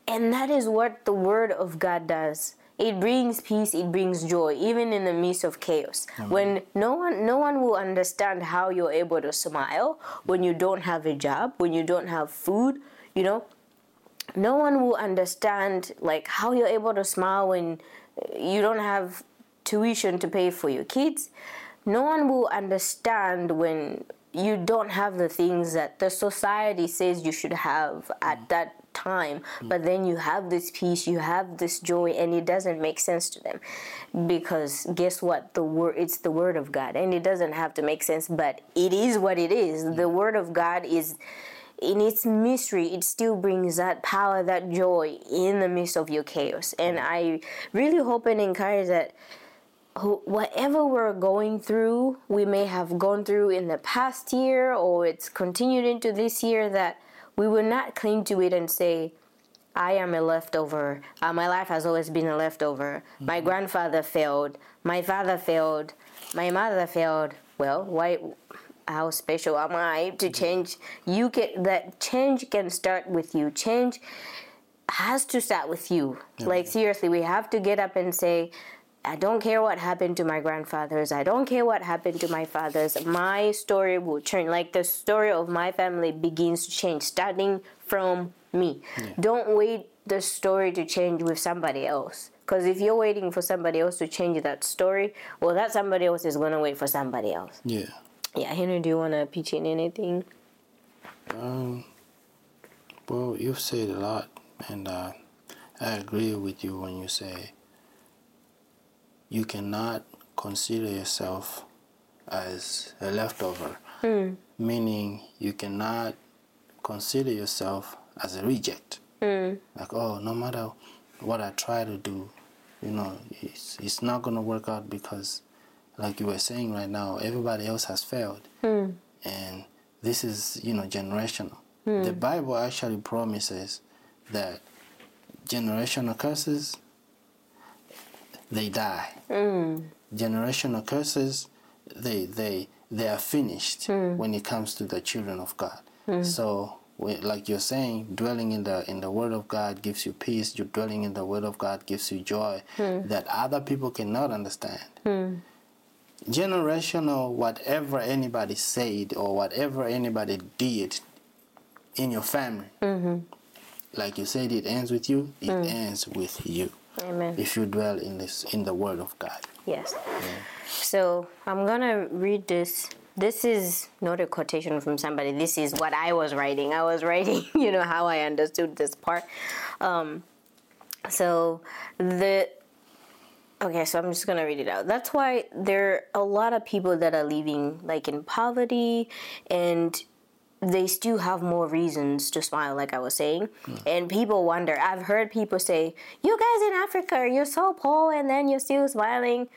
And 0.06 0.32
that 0.32 0.50
is 0.50 0.68
what 0.68 1.04
the 1.04 1.12
word 1.12 1.50
of 1.50 1.78
God 1.78 2.06
does. 2.06 2.54
It 2.78 2.98
brings 2.98 3.40
peace, 3.40 3.74
it 3.74 3.92
brings 3.92 4.24
joy, 4.24 4.56
even 4.58 4.92
in 4.92 5.04
the 5.04 5.12
midst 5.12 5.44
of 5.44 5.60
chaos. 5.60 6.06
When 6.28 6.62
no 6.74 6.94
one 6.94 7.26
no 7.26 7.38
one 7.38 7.60
will 7.60 7.76
understand 7.76 8.42
how 8.42 8.70
you're 8.70 8.90
able 8.90 9.20
to 9.20 9.32
smile 9.32 10.00
when 10.24 10.42
you 10.42 10.52
don't 10.52 10.82
have 10.82 11.06
a 11.06 11.14
job, 11.14 11.54
when 11.58 11.72
you 11.72 11.84
don't 11.84 12.08
have 12.08 12.30
food, 12.30 12.80
you 13.14 13.22
know, 13.22 13.44
no 14.34 14.56
one 14.56 14.80
will 14.80 14.96
understand 14.96 15.92
like 16.00 16.26
how 16.28 16.52
you're 16.52 16.66
able 16.66 16.94
to 16.94 17.04
smile 17.04 17.48
when 17.48 17.80
you 18.36 18.60
don't 18.60 18.80
have 18.80 19.22
tuition 19.64 20.18
to 20.18 20.26
pay 20.26 20.50
for 20.50 20.68
your 20.68 20.84
kids 20.84 21.30
no 21.84 22.02
one 22.02 22.28
will 22.28 22.48
understand 22.52 23.50
when 23.50 24.04
you 24.32 24.56
don't 24.56 24.90
have 24.90 25.18
the 25.18 25.28
things 25.28 25.74
that 25.74 25.98
the 25.98 26.08
society 26.08 26.86
says 26.86 27.24
you 27.24 27.32
should 27.32 27.52
have 27.52 28.10
at 28.22 28.40
mm. 28.40 28.48
that 28.48 28.74
time 28.94 29.40
mm. 29.60 29.68
but 29.68 29.84
then 29.84 30.04
you 30.04 30.16
have 30.16 30.50
this 30.50 30.70
peace 30.70 31.06
you 31.06 31.18
have 31.18 31.58
this 31.58 31.80
joy 31.80 32.10
and 32.10 32.34
it 32.34 32.44
doesn't 32.44 32.80
make 32.80 32.98
sense 33.00 33.30
to 33.30 33.40
them. 33.42 33.60
Because 34.26 34.86
guess 34.94 35.22
what? 35.22 35.54
The 35.54 35.62
word 35.62 35.94
it's 35.96 36.18
the 36.18 36.30
word 36.30 36.56
of 36.56 36.72
god 36.72 36.96
and 36.96 37.12
it 37.14 37.22
doesn't 37.22 37.52
have 37.52 37.74
to 37.74 37.82
make 37.82 38.02
sense 38.02 38.28
but 38.28 38.60
it 38.74 38.92
is 38.92 39.18
what 39.18 39.38
it 39.38 39.52
is. 39.52 39.84
Mm. 39.84 39.96
The 39.96 40.08
word 40.08 40.36
of 40.36 40.52
god 40.52 40.84
is 40.84 41.16
in 41.80 42.00
its 42.00 42.24
mystery, 42.24 42.94
it 42.94 43.02
still 43.02 43.34
brings 43.34 43.76
that 43.76 44.04
power, 44.04 44.44
that 44.44 44.70
joy 44.70 45.18
in 45.30 45.58
the 45.58 45.68
midst 45.68 45.96
of 45.96 46.08
your 46.08 46.22
chaos. 46.22 46.74
And 46.78 46.96
I 46.96 47.40
really 47.72 47.98
hope 47.98 48.26
and 48.26 48.40
encourage 48.40 48.86
that 48.86 49.14
whatever 49.96 50.86
we're 50.86 51.12
going 51.12 51.60
through, 51.60 52.18
we 52.28 52.44
may 52.44 52.66
have 52.66 52.98
gone 52.98 53.24
through 53.24 53.50
in 53.50 53.68
the 53.68 53.78
past 53.78 54.32
year 54.32 54.72
or 54.72 55.06
it's 55.06 55.28
continued 55.28 55.84
into 55.84 56.12
this 56.12 56.42
year, 56.42 56.68
that 56.70 56.98
we 57.36 57.48
will 57.48 57.62
not 57.62 57.94
cling 57.94 58.24
to 58.24 58.40
it 58.40 58.52
and 58.52 58.70
say, 58.70 59.12
I 59.74 59.92
am 59.92 60.14
a 60.14 60.20
leftover. 60.20 61.00
Uh, 61.20 61.32
my 61.32 61.48
life 61.48 61.68
has 61.68 61.86
always 61.86 62.10
been 62.10 62.26
a 62.26 62.36
leftover. 62.36 63.02
My 63.20 63.40
grandfather 63.40 64.02
failed. 64.02 64.58
My 64.84 65.00
father 65.02 65.38
failed. 65.38 65.94
My 66.34 66.50
mother 66.50 66.86
failed. 66.86 67.34
Well, 67.58 67.84
why? 67.84 68.18
How 68.88 69.10
special 69.10 69.56
am 69.56 69.74
I 69.74 70.10
to 70.18 70.28
change? 70.28 70.76
You 71.06 71.30
can 71.30 71.62
that 71.62 72.00
change 72.00 72.50
can 72.50 72.68
start 72.68 73.08
with 73.08 73.34
you. 73.34 73.50
Change 73.50 74.00
has 74.90 75.24
to 75.26 75.40
start 75.40 75.68
with 75.68 75.90
you. 75.90 76.18
Like 76.40 76.66
seriously, 76.66 77.08
we 77.08 77.22
have 77.22 77.48
to 77.50 77.60
get 77.60 77.78
up 77.78 77.96
and 77.96 78.14
say, 78.14 78.50
I 79.04 79.16
don't 79.16 79.40
care 79.40 79.60
what 79.60 79.78
happened 79.78 80.16
to 80.18 80.24
my 80.24 80.40
grandfathers. 80.40 81.10
I 81.10 81.24
don't 81.24 81.44
care 81.46 81.64
what 81.64 81.82
happened 81.82 82.20
to 82.20 82.28
my 82.28 82.44
fathers. 82.44 83.04
My 83.04 83.50
story 83.50 83.98
will 83.98 84.20
change. 84.20 84.48
Like 84.48 84.72
the 84.72 84.84
story 84.84 85.32
of 85.32 85.48
my 85.48 85.72
family 85.72 86.12
begins 86.12 86.66
to 86.66 86.70
change, 86.70 87.02
starting 87.02 87.60
from 87.84 88.32
me. 88.52 88.82
Don't 89.18 89.56
wait 89.56 89.88
the 90.06 90.20
story 90.20 90.70
to 90.72 90.84
change 90.84 91.22
with 91.22 91.38
somebody 91.38 91.86
else. 91.86 92.30
Because 92.44 92.64
if 92.66 92.80
you're 92.80 92.96
waiting 92.96 93.30
for 93.30 93.42
somebody 93.42 93.80
else 93.80 93.98
to 93.98 94.08
change 94.08 94.42
that 94.42 94.62
story, 94.62 95.14
well, 95.40 95.54
that 95.54 95.72
somebody 95.72 96.06
else 96.06 96.24
is 96.24 96.36
going 96.36 96.52
to 96.52 96.60
wait 96.60 96.76
for 96.76 96.86
somebody 96.86 97.32
else. 97.32 97.60
Yeah. 97.64 97.86
Yeah, 98.34 98.52
Henry, 98.54 98.80
do 98.80 98.88
you 98.88 98.98
want 98.98 99.12
to 99.12 99.26
pitch 99.26 99.52
in 99.52 99.66
anything? 99.66 100.24
Um, 101.30 101.84
well, 103.08 103.36
you've 103.38 103.60
said 103.60 103.90
a 103.90 103.98
lot, 103.98 104.28
and 104.68 104.88
uh, 104.88 105.12
I 105.80 105.92
agree 105.96 106.34
with 106.34 106.64
you 106.64 106.78
when 106.78 106.98
you 106.98 107.08
say 107.08 107.52
you 109.32 109.46
cannot 109.46 110.04
consider 110.36 110.90
yourself 110.90 111.64
as 112.28 112.92
a 113.00 113.10
leftover, 113.10 113.78
hmm. 114.02 114.34
meaning 114.58 115.22
you 115.38 115.54
cannot 115.54 116.14
consider 116.82 117.32
yourself 117.32 117.96
as 118.22 118.36
a 118.36 118.44
reject. 118.44 119.00
Hmm. 119.22 119.54
Like, 119.74 119.94
oh, 119.94 120.18
no 120.18 120.34
matter 120.34 120.68
what 121.20 121.40
I 121.40 121.50
try 121.52 121.82
to 121.82 121.96
do, 121.96 122.28
you 122.82 122.90
know, 122.90 123.16
it's, 123.40 123.78
it's 123.80 124.02
not 124.02 124.20
going 124.20 124.36
to 124.36 124.42
work 124.42 124.68
out 124.68 124.90
because, 124.90 125.40
like 125.96 126.20
you 126.20 126.26
were 126.26 126.38
saying 126.38 126.74
right 126.74 126.90
now, 126.90 127.16
everybody 127.16 127.66
else 127.66 127.84
has 127.84 128.04
failed. 128.04 128.46
Hmm. 128.60 128.90
And 129.24 129.64
this 130.02 130.24
is, 130.24 130.60
you 130.62 130.74
know, 130.74 130.82
generational. 130.82 131.56
The 131.84 132.12
Bible 132.12 132.56
actually 132.56 132.98
promises 132.98 133.80
that 134.30 134.60
generational 135.48 136.16
curses, 136.16 136.76
they 138.52 138.68
die. 138.68 139.08
Mm. 139.30 139.84
Generational 140.14 140.86
curses, 140.86 141.48
they 141.96 142.26
they 142.26 142.68
they 142.90 143.08
are 143.08 143.18
finished 143.18 143.88
mm. 143.88 144.16
when 144.16 144.34
it 144.34 144.44
comes 144.44 144.74
to 144.74 144.84
the 144.84 145.00
children 145.00 145.40
of 145.40 145.56
God. 145.56 145.80
Mm. 146.06 146.24
So, 146.24 146.76
we- 146.98 147.16
like 147.16 147.48
you're 147.48 147.58
saying, 147.58 148.08
dwelling 148.14 148.52
in 148.52 148.64
the 148.64 148.88
in 148.88 149.00
the 149.00 149.10
Word 149.10 149.32
of 149.32 149.48
God 149.48 149.80
gives 149.80 150.04
you 150.04 150.12
peace. 150.12 150.58
You 150.58 150.66
dwelling 150.66 151.02
in 151.04 151.14
the 151.14 151.24
Word 151.24 151.44
of 151.44 151.56
God 151.56 151.86
gives 151.86 152.12
you 152.12 152.20
joy 152.20 152.62
that 152.76 153.26
other 153.28 153.60
people 153.60 153.90
cannot 153.90 154.30
understand. 154.30 155.42
Generational, 156.28 157.32
whatever 157.32 157.98
anybody 157.98 158.54
said 158.54 159.12
or 159.16 159.34
whatever 159.34 159.86
anybody 159.86 160.38
did 160.56 161.00
in 161.96 162.12
your 162.12 162.22
family, 162.22 162.70
mm-hmm. 162.80 163.18
like 163.94 164.18
you 164.18 164.24
said, 164.24 164.52
it 164.52 164.64
ends 164.64 164.92
with 164.92 165.10
you. 165.10 165.32
It 165.40 165.50
ends 165.50 166.06
with 166.06 166.46
you 166.46 166.70
Amen. 167.00 167.34
if 167.38 167.56
you 167.56 167.66
dwell 167.66 167.98
in 167.98 168.18
this 168.18 168.44
in 168.52 168.64
the 168.64 168.74
Word 168.74 169.00
of 169.00 169.18
God. 169.18 169.40
Yes. 169.66 169.94
So 170.66 171.26
I'm 171.46 171.66
gonna 171.66 172.06
read 172.10 172.46
this. 172.46 172.90
This 173.16 173.44
is 173.44 173.88
not 174.00 174.20
a 174.20 174.26
quotation 174.26 174.80
from 174.80 174.96
somebody. 174.98 175.32
This 175.32 175.58
is 175.58 175.74
what 175.74 175.92
I 175.92 176.12
was 176.12 176.34
writing. 176.34 176.72
I 176.72 176.82
was 176.82 177.02
writing, 177.10 177.44
you 177.54 177.72
know, 177.72 177.82
how 177.82 178.06
I 178.06 178.20
understood 178.20 178.76
this 178.76 178.94
part. 178.94 179.24
Um, 179.80 180.22
so 181.08 181.60
the 181.98 182.48
okay, 183.60 183.84
so 183.84 183.98
I'm 183.98 184.10
just 184.10 184.26
gonna 184.26 184.44
read 184.44 184.60
it 184.60 184.68
out. 184.68 184.86
That's 184.86 185.12
why 185.12 185.44
there 185.54 186.04
are 186.14 186.22
a 186.22 186.24
lot 186.24 186.52
of 186.52 186.64
people 186.64 186.96
that 186.98 187.14
are 187.14 187.24
living 187.24 187.80
like 187.82 188.08
in 188.08 188.22
poverty 188.24 189.08
and 189.50 190.02
they 190.62 190.86
still 190.86 191.18
have 191.18 191.42
more 191.42 191.66
reasons 191.66 192.30
to 192.30 192.40
smile, 192.40 192.76
like 192.76 192.94
I 192.94 192.98
was 193.00 193.14
saying. 193.14 193.48
And 193.84 194.08
people 194.08 194.44
wonder. 194.44 194.78
I've 194.80 195.02
heard 195.02 195.30
people 195.32 195.58
say, 195.58 195.94
"You 196.22 196.38
guys 196.38 196.68
in 196.68 196.74
Africa, 196.84 197.28
you're 197.28 197.44
so 197.60 197.72
poor, 197.74 198.12
and 198.14 198.30
then 198.30 198.48
you're 198.48 198.60
still 198.60 198.86
smiling." 198.88 199.48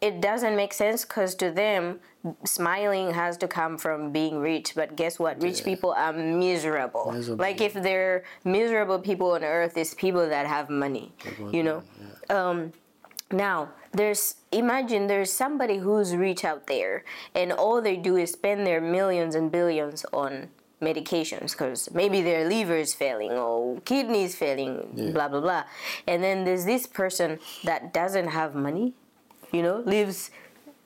It 0.00 0.20
doesn't 0.20 0.56
make 0.56 0.72
sense 0.74 1.04
because 1.04 1.34
to 1.36 1.50
them, 1.50 2.00
smiling 2.44 3.12
has 3.12 3.36
to 3.38 3.48
come 3.48 3.78
from 3.78 4.10
being 4.10 4.38
rich. 4.40 4.74
But 4.74 4.96
guess 4.96 5.18
what? 5.18 5.40
Rich 5.42 5.60
Yeah. 5.60 5.64
people 5.64 5.92
are 5.92 6.12
miserable. 6.12 7.12
Miserable. 7.12 7.42
Like 7.42 7.60
if 7.60 7.74
they're 7.74 8.24
miserable 8.44 8.98
people 8.98 9.32
on 9.32 9.44
earth, 9.44 9.76
it's 9.76 9.94
people 9.94 10.26
that 10.28 10.46
have 10.46 10.68
money. 10.70 11.12
You 11.52 11.62
know. 11.62 11.82
Um, 12.30 12.72
now, 13.34 13.70
there's 13.92 14.36
imagine 14.52 15.06
there's 15.06 15.32
somebody 15.32 15.78
who's 15.78 16.14
rich 16.16 16.44
out 16.44 16.66
there, 16.66 17.04
and 17.34 17.52
all 17.52 17.80
they 17.82 17.96
do 17.96 18.16
is 18.16 18.32
spend 18.32 18.66
their 18.66 18.80
millions 18.80 19.34
and 19.34 19.50
billions 19.50 20.04
on 20.12 20.48
medications 20.80 21.52
because 21.52 21.90
maybe 21.92 22.20
their 22.20 22.48
liver 22.48 22.76
is 22.76 22.94
failing 22.94 23.32
or 23.32 23.80
kidneys 23.84 24.34
failing, 24.36 24.88
blah 25.12 25.28
blah 25.28 25.40
blah. 25.40 25.64
And 26.06 26.22
then 26.22 26.44
there's 26.44 26.64
this 26.64 26.86
person 26.86 27.38
that 27.64 27.92
doesn't 27.92 28.28
have 28.28 28.54
money, 28.54 28.94
you 29.52 29.62
know, 29.62 29.78
lives 29.86 30.30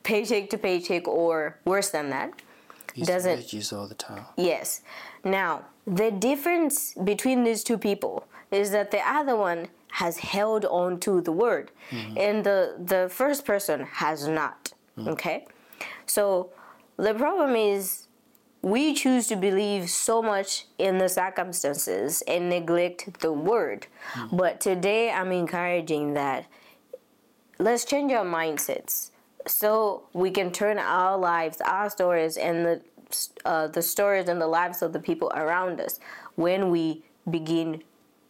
paycheck 0.02 0.48
to 0.50 0.58
paycheck 0.58 1.06
or 1.08 1.58
worse 1.64 1.90
than 1.90 2.10
that. 2.10 2.32
He's 2.94 3.06
Doesn't- 3.06 3.38
veggies 3.40 3.72
all 3.76 3.86
the 3.86 3.94
time. 3.94 4.24
Yes. 4.36 4.82
Now, 5.24 5.66
the 5.86 6.10
difference 6.10 6.94
between 6.94 7.44
these 7.44 7.62
two 7.62 7.78
people 7.78 8.24
is 8.50 8.70
that 8.70 8.90
the 8.90 9.06
other 9.06 9.36
one 9.36 9.68
has 9.98 10.18
held 10.18 10.64
on 10.64 11.00
to 11.00 11.20
the 11.20 11.32
word 11.32 11.72
mm-hmm. 11.90 12.16
and 12.16 12.44
the 12.44 12.60
the 12.92 13.08
first 13.10 13.44
person 13.44 13.80
has 14.02 14.28
not. 14.28 14.72
Mm-hmm. 14.96 15.08
Okay? 15.08 15.46
So, 16.06 16.50
the 16.96 17.14
problem 17.14 17.56
is 17.56 18.06
we 18.62 18.94
choose 18.94 19.26
to 19.28 19.36
believe 19.36 19.90
so 19.90 20.22
much 20.22 20.66
in 20.78 20.98
the 20.98 21.08
circumstances 21.08 22.22
and 22.26 22.48
neglect 22.48 23.20
the 23.20 23.32
word. 23.32 23.86
Mm-hmm. 24.12 24.36
But 24.36 24.60
today 24.60 25.10
I'm 25.10 25.32
encouraging 25.32 26.14
that 26.14 26.46
let's 27.58 27.84
change 27.84 28.12
our 28.12 28.24
mindsets 28.24 29.10
so 29.46 30.04
we 30.12 30.30
can 30.30 30.52
turn 30.52 30.78
our 30.78 31.18
lives, 31.18 31.60
our 31.60 31.90
stories, 31.90 32.36
and 32.36 32.64
the 32.66 32.82
uh, 33.44 33.66
the 33.66 33.82
stories 33.82 34.28
and 34.28 34.40
the 34.40 34.46
lives 34.46 34.82
of 34.82 34.92
the 34.92 35.00
people 35.00 35.32
around 35.34 35.80
us 35.80 35.98
when 36.36 36.70
we 36.70 37.02
begin 37.28 37.82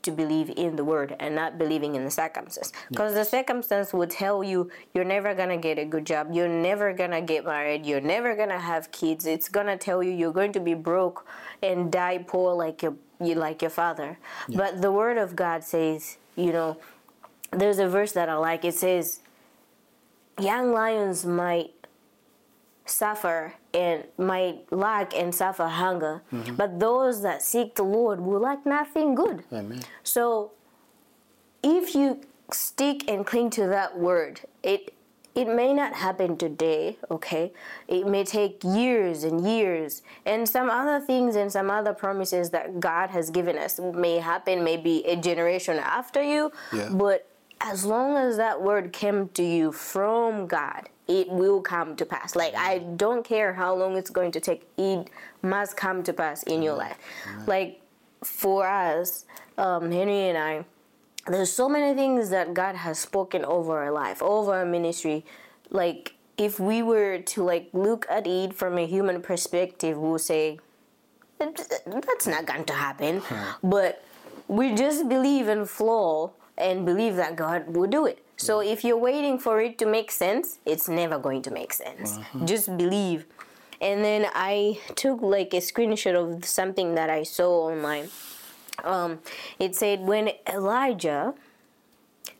to 0.08 0.12
believe 0.16 0.50
in 0.56 0.76
the 0.76 0.84
word 0.84 1.14
and 1.20 1.34
not 1.34 1.58
believing 1.58 1.94
in 1.94 2.04
the 2.04 2.10
circumstance. 2.10 2.72
Because 2.90 3.12
the 3.14 3.24
circumstance 3.24 3.92
would 3.92 4.10
tell 4.10 4.42
you 4.42 4.70
you're 4.94 5.04
never 5.04 5.34
gonna 5.34 5.58
get 5.58 5.78
a 5.78 5.84
good 5.84 6.06
job, 6.06 6.28
you're 6.32 6.48
never 6.48 6.92
gonna 6.94 7.20
get 7.20 7.44
married, 7.44 7.84
you're 7.84 8.00
never 8.00 8.34
gonna 8.34 8.58
have 8.58 8.90
kids. 8.90 9.26
It's 9.26 9.48
gonna 9.48 9.76
tell 9.76 10.02
you 10.02 10.10
you're 10.10 10.32
going 10.32 10.52
to 10.52 10.60
be 10.60 10.74
broke 10.74 11.26
and 11.62 11.92
die 11.92 12.24
poor 12.26 12.54
like 12.54 12.82
your 12.82 12.94
you 13.20 13.34
like 13.34 13.60
your 13.62 13.70
father. 13.70 14.18
But 14.48 14.80
the 14.80 14.92
word 14.92 15.18
of 15.18 15.34
God 15.34 15.64
says, 15.64 16.18
you 16.36 16.52
know, 16.52 16.78
there's 17.50 17.78
a 17.78 17.88
verse 17.88 18.12
that 18.12 18.28
I 18.28 18.36
like. 18.36 18.64
It 18.64 18.74
says, 18.74 19.20
"Young 20.38 20.72
lions 20.72 21.26
might 21.26 21.72
suffer 22.88 23.54
and 23.74 24.04
might 24.16 24.70
lack 24.72 25.14
and 25.14 25.34
suffer 25.34 25.66
hunger, 25.66 26.22
mm-hmm. 26.32 26.54
but 26.56 26.80
those 26.80 27.22
that 27.22 27.42
seek 27.42 27.74
the 27.74 27.82
Lord 27.82 28.20
will 28.20 28.40
lack 28.40 28.64
nothing 28.66 29.14
good." 29.14 29.44
Amen. 29.52 29.82
So, 30.02 30.52
if 31.62 31.94
you 31.94 32.20
stick 32.50 33.08
and 33.08 33.26
cling 33.26 33.50
to 33.50 33.66
that 33.66 33.98
word, 33.98 34.40
it 34.62 34.94
it 35.34 35.46
may 35.46 35.72
not 35.72 35.94
happen 35.94 36.36
today, 36.36 36.98
okay? 37.12 37.52
It 37.86 38.08
may 38.08 38.24
take 38.24 38.64
years 38.64 39.22
and 39.22 39.46
years, 39.46 40.02
and 40.26 40.48
some 40.48 40.68
other 40.68 40.98
things 40.98 41.36
and 41.36 41.52
some 41.52 41.70
other 41.70 41.92
promises 41.92 42.50
that 42.50 42.80
God 42.80 43.10
has 43.10 43.30
given 43.30 43.56
us 43.56 43.78
may 43.78 44.18
happen 44.18 44.64
maybe 44.64 45.04
a 45.06 45.14
generation 45.14 45.78
after 45.78 46.20
you, 46.20 46.50
Yeah. 46.72 46.88
but 46.90 47.28
as 47.60 47.84
long 47.84 48.16
as 48.16 48.36
that 48.36 48.60
word 48.62 48.92
came 48.92 49.28
to 49.30 49.42
you 49.42 49.72
from 49.72 50.46
God, 50.46 50.88
it 51.06 51.28
will 51.28 51.60
come 51.60 51.96
to 51.96 52.04
pass. 52.04 52.36
Like 52.36 52.54
I 52.54 52.78
don't 52.78 53.24
care 53.24 53.54
how 53.54 53.74
long 53.74 53.96
it's 53.96 54.10
going 54.10 54.32
to 54.32 54.40
take, 54.40 54.68
it 54.76 55.08
must 55.42 55.76
come 55.76 56.02
to 56.04 56.12
pass 56.12 56.42
in 56.44 56.62
your 56.62 56.74
life. 56.74 56.98
Like 57.46 57.80
for 58.22 58.66
us, 58.66 59.24
um, 59.56 59.90
Henry 59.90 60.28
and 60.28 60.38
I, 60.38 60.64
there's 61.26 61.52
so 61.52 61.68
many 61.68 61.94
things 61.94 62.30
that 62.30 62.54
God 62.54 62.74
has 62.76 62.98
spoken 62.98 63.44
over 63.44 63.78
our 63.78 63.90
life, 63.90 64.22
over 64.22 64.54
our 64.54 64.64
ministry. 64.66 65.24
Like 65.70 66.14
if 66.36 66.60
we 66.60 66.82
were 66.82 67.18
to 67.18 67.42
like 67.42 67.68
look 67.72 68.06
at 68.08 68.26
it 68.26 68.54
from 68.54 68.78
a 68.78 68.86
human 68.86 69.20
perspective, 69.22 69.98
we'll 69.98 70.18
say 70.18 70.58
that's 71.38 72.26
not 72.26 72.46
going 72.46 72.64
to 72.64 72.72
happen. 72.72 73.22
But 73.62 74.04
we 74.46 74.74
just 74.74 75.08
believe 75.08 75.48
and 75.48 75.68
flow 75.68 76.32
and 76.58 76.84
believe 76.84 77.16
that 77.16 77.36
God 77.36 77.74
will 77.74 77.86
do 77.88 78.04
it. 78.06 78.18
So 78.36 78.60
if 78.60 78.84
you're 78.84 78.98
waiting 78.98 79.38
for 79.38 79.60
it 79.62 79.78
to 79.78 79.86
make 79.86 80.10
sense, 80.10 80.58
it's 80.66 80.88
never 80.88 81.18
going 81.18 81.42
to 81.42 81.50
make 81.50 81.72
sense. 81.72 82.18
Just 82.44 82.76
believe. 82.76 83.26
And 83.80 84.04
then 84.04 84.26
I 84.34 84.80
took 84.96 85.22
like 85.22 85.54
a 85.54 85.58
screenshot 85.62 86.14
of 86.14 86.44
something 86.44 86.94
that 86.94 87.10
I 87.10 87.22
saw 87.22 87.70
online 87.70 88.10
Um, 88.84 89.18
it 89.58 89.74
said 89.74 90.06
when 90.06 90.30
Elijah 90.46 91.34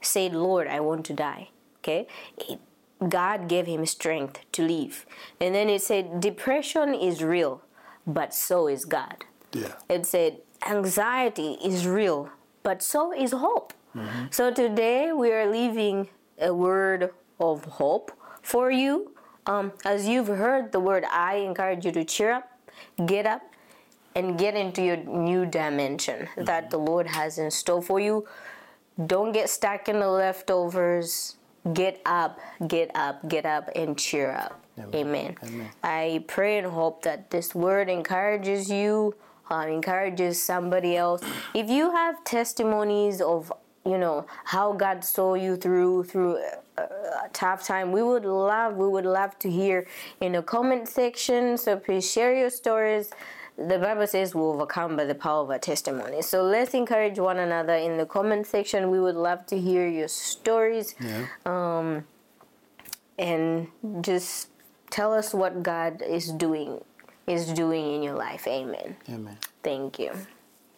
said, 0.01 0.35
"Lord, 0.35 0.69
I 0.69 0.81
want 0.81 1.05
to 1.07 1.13
die." 1.13 1.51
Okay, 1.83 2.07
it, 2.39 2.61
God 3.09 3.49
gave 3.49 3.67
him 3.67 3.85
strength 3.87 4.41
to 4.53 4.63
live, 4.63 5.07
and 5.41 5.55
then 5.55 5.69
it 5.69 5.83
said, 5.83 6.21
"Depression 6.21 6.95
is 6.95 7.23
real, 7.23 7.63
but 8.07 8.35
so 8.35 8.69
is 8.69 8.85
God." 8.85 9.25
Yeah. 9.53 9.75
It 9.89 10.07
said, 10.07 10.39
"Anxiety 10.67 11.59
is 11.63 11.87
real, 11.87 12.31
but 12.63 12.83
so 12.83 13.13
is 13.13 13.33
hope." 13.33 13.73
So 14.31 14.53
today 14.53 15.13
we 15.13 15.33
are 15.33 15.51
leaving 15.51 16.09
a 16.41 16.53
word 16.55 17.11
of 17.41 17.65
hope 17.65 18.13
for 18.43 18.71
you. 18.71 19.13
Um, 19.47 19.73
as 19.85 20.07
you've 20.07 20.29
heard 20.29 20.73
the 20.73 20.81
word, 20.81 21.05
I 21.11 21.37
encourage 21.37 21.85
you 21.85 21.93
to 21.93 22.05
cheer 22.05 22.33
up, 22.33 22.51
get 23.07 23.27
up, 23.27 23.43
and 24.15 24.39
get 24.39 24.55
into 24.55 24.83
your 24.83 24.97
new 24.97 25.47
dimension 25.47 26.29
that 26.37 26.71
the 26.71 26.79
Lord 26.79 27.07
has 27.07 27.39
in 27.39 27.51
store 27.51 27.83
for 27.83 28.01
you. 28.01 28.27
Don't 29.07 29.33
get 29.33 29.49
stuck 29.49 29.89
in 29.89 30.01
the 30.01 30.09
leftovers. 30.09 31.37
Get 31.73 32.01
up, 32.07 32.41
get 32.67 32.91
up, 32.95 33.29
get 33.29 33.47
up, 33.47 33.69
and 33.75 33.99
cheer 33.99 34.33
up. 34.33 34.61
Amen. 34.79 34.95
Amen. 34.95 35.37
Amen. 35.43 35.71
I 35.83 36.25
pray 36.27 36.59
and 36.59 36.67
hope 36.67 37.03
that 37.03 37.31
this 37.31 37.55
word 37.55 37.89
encourages 37.89 38.71
you, 38.71 39.15
uh, 39.51 39.67
encourages 39.69 40.43
somebody 40.43 40.97
else. 40.97 41.21
If 41.55 41.69
you 41.69 41.91
have 41.91 42.23
testimonies 42.25 43.21
of, 43.21 43.53
you 43.89 43.99
know, 43.99 44.27
how 44.45 44.73
God 44.73 45.05
saw 45.05 45.35
you 45.35 45.57
through 45.57 46.05
through 46.05 46.37
a, 46.77 46.83
a 46.83 47.29
tough 47.33 47.65
time, 47.67 47.93
we 47.93 48.03
would 48.03 48.25
love, 48.25 48.77
we 48.77 48.89
would 48.89 49.07
love 49.07 49.39
to 49.41 49.51
hear 49.51 49.87
in 50.21 50.33
the 50.33 50.43
comment 50.43 50.89
section. 50.89 51.57
So 51.57 51.77
please 51.77 52.11
share 52.11 52.37
your 52.37 52.51
stories. 52.51 53.11
The 53.57 53.79
Bible 53.79 54.07
says 54.07 54.35
we 54.35 54.41
overcome 54.43 54.97
by 54.97 55.05
the 55.05 55.17
power 55.17 55.43
of 55.43 55.51
our 55.51 55.59
testimony. 55.59 56.23
So 56.23 56.45
let's 56.45 56.75
encourage 56.75 57.19
one 57.19 57.39
another 57.39 57.75
in 57.75 57.97
the 57.97 58.07
comment 58.07 58.47
section. 58.47 58.91
We 58.91 59.01
would 59.01 59.17
love 59.17 59.47
to 59.47 59.59
hear 59.59 59.89
your 59.89 60.09
stories 60.09 60.95
Yeah. 61.01 61.27
Um, 61.45 62.05
and 63.19 63.67
just 64.01 64.49
tell 64.91 65.13
us 65.13 65.35
what 65.35 65.63
God 65.63 66.03
is 66.03 66.31
doing 66.31 66.81
is 67.27 67.53
doing 67.53 67.95
in 67.95 68.03
your 68.03 68.15
life. 68.15 68.47
Amen. 68.47 68.97
Amen. 69.09 69.37
Thank 69.63 69.99
you. 69.99 70.13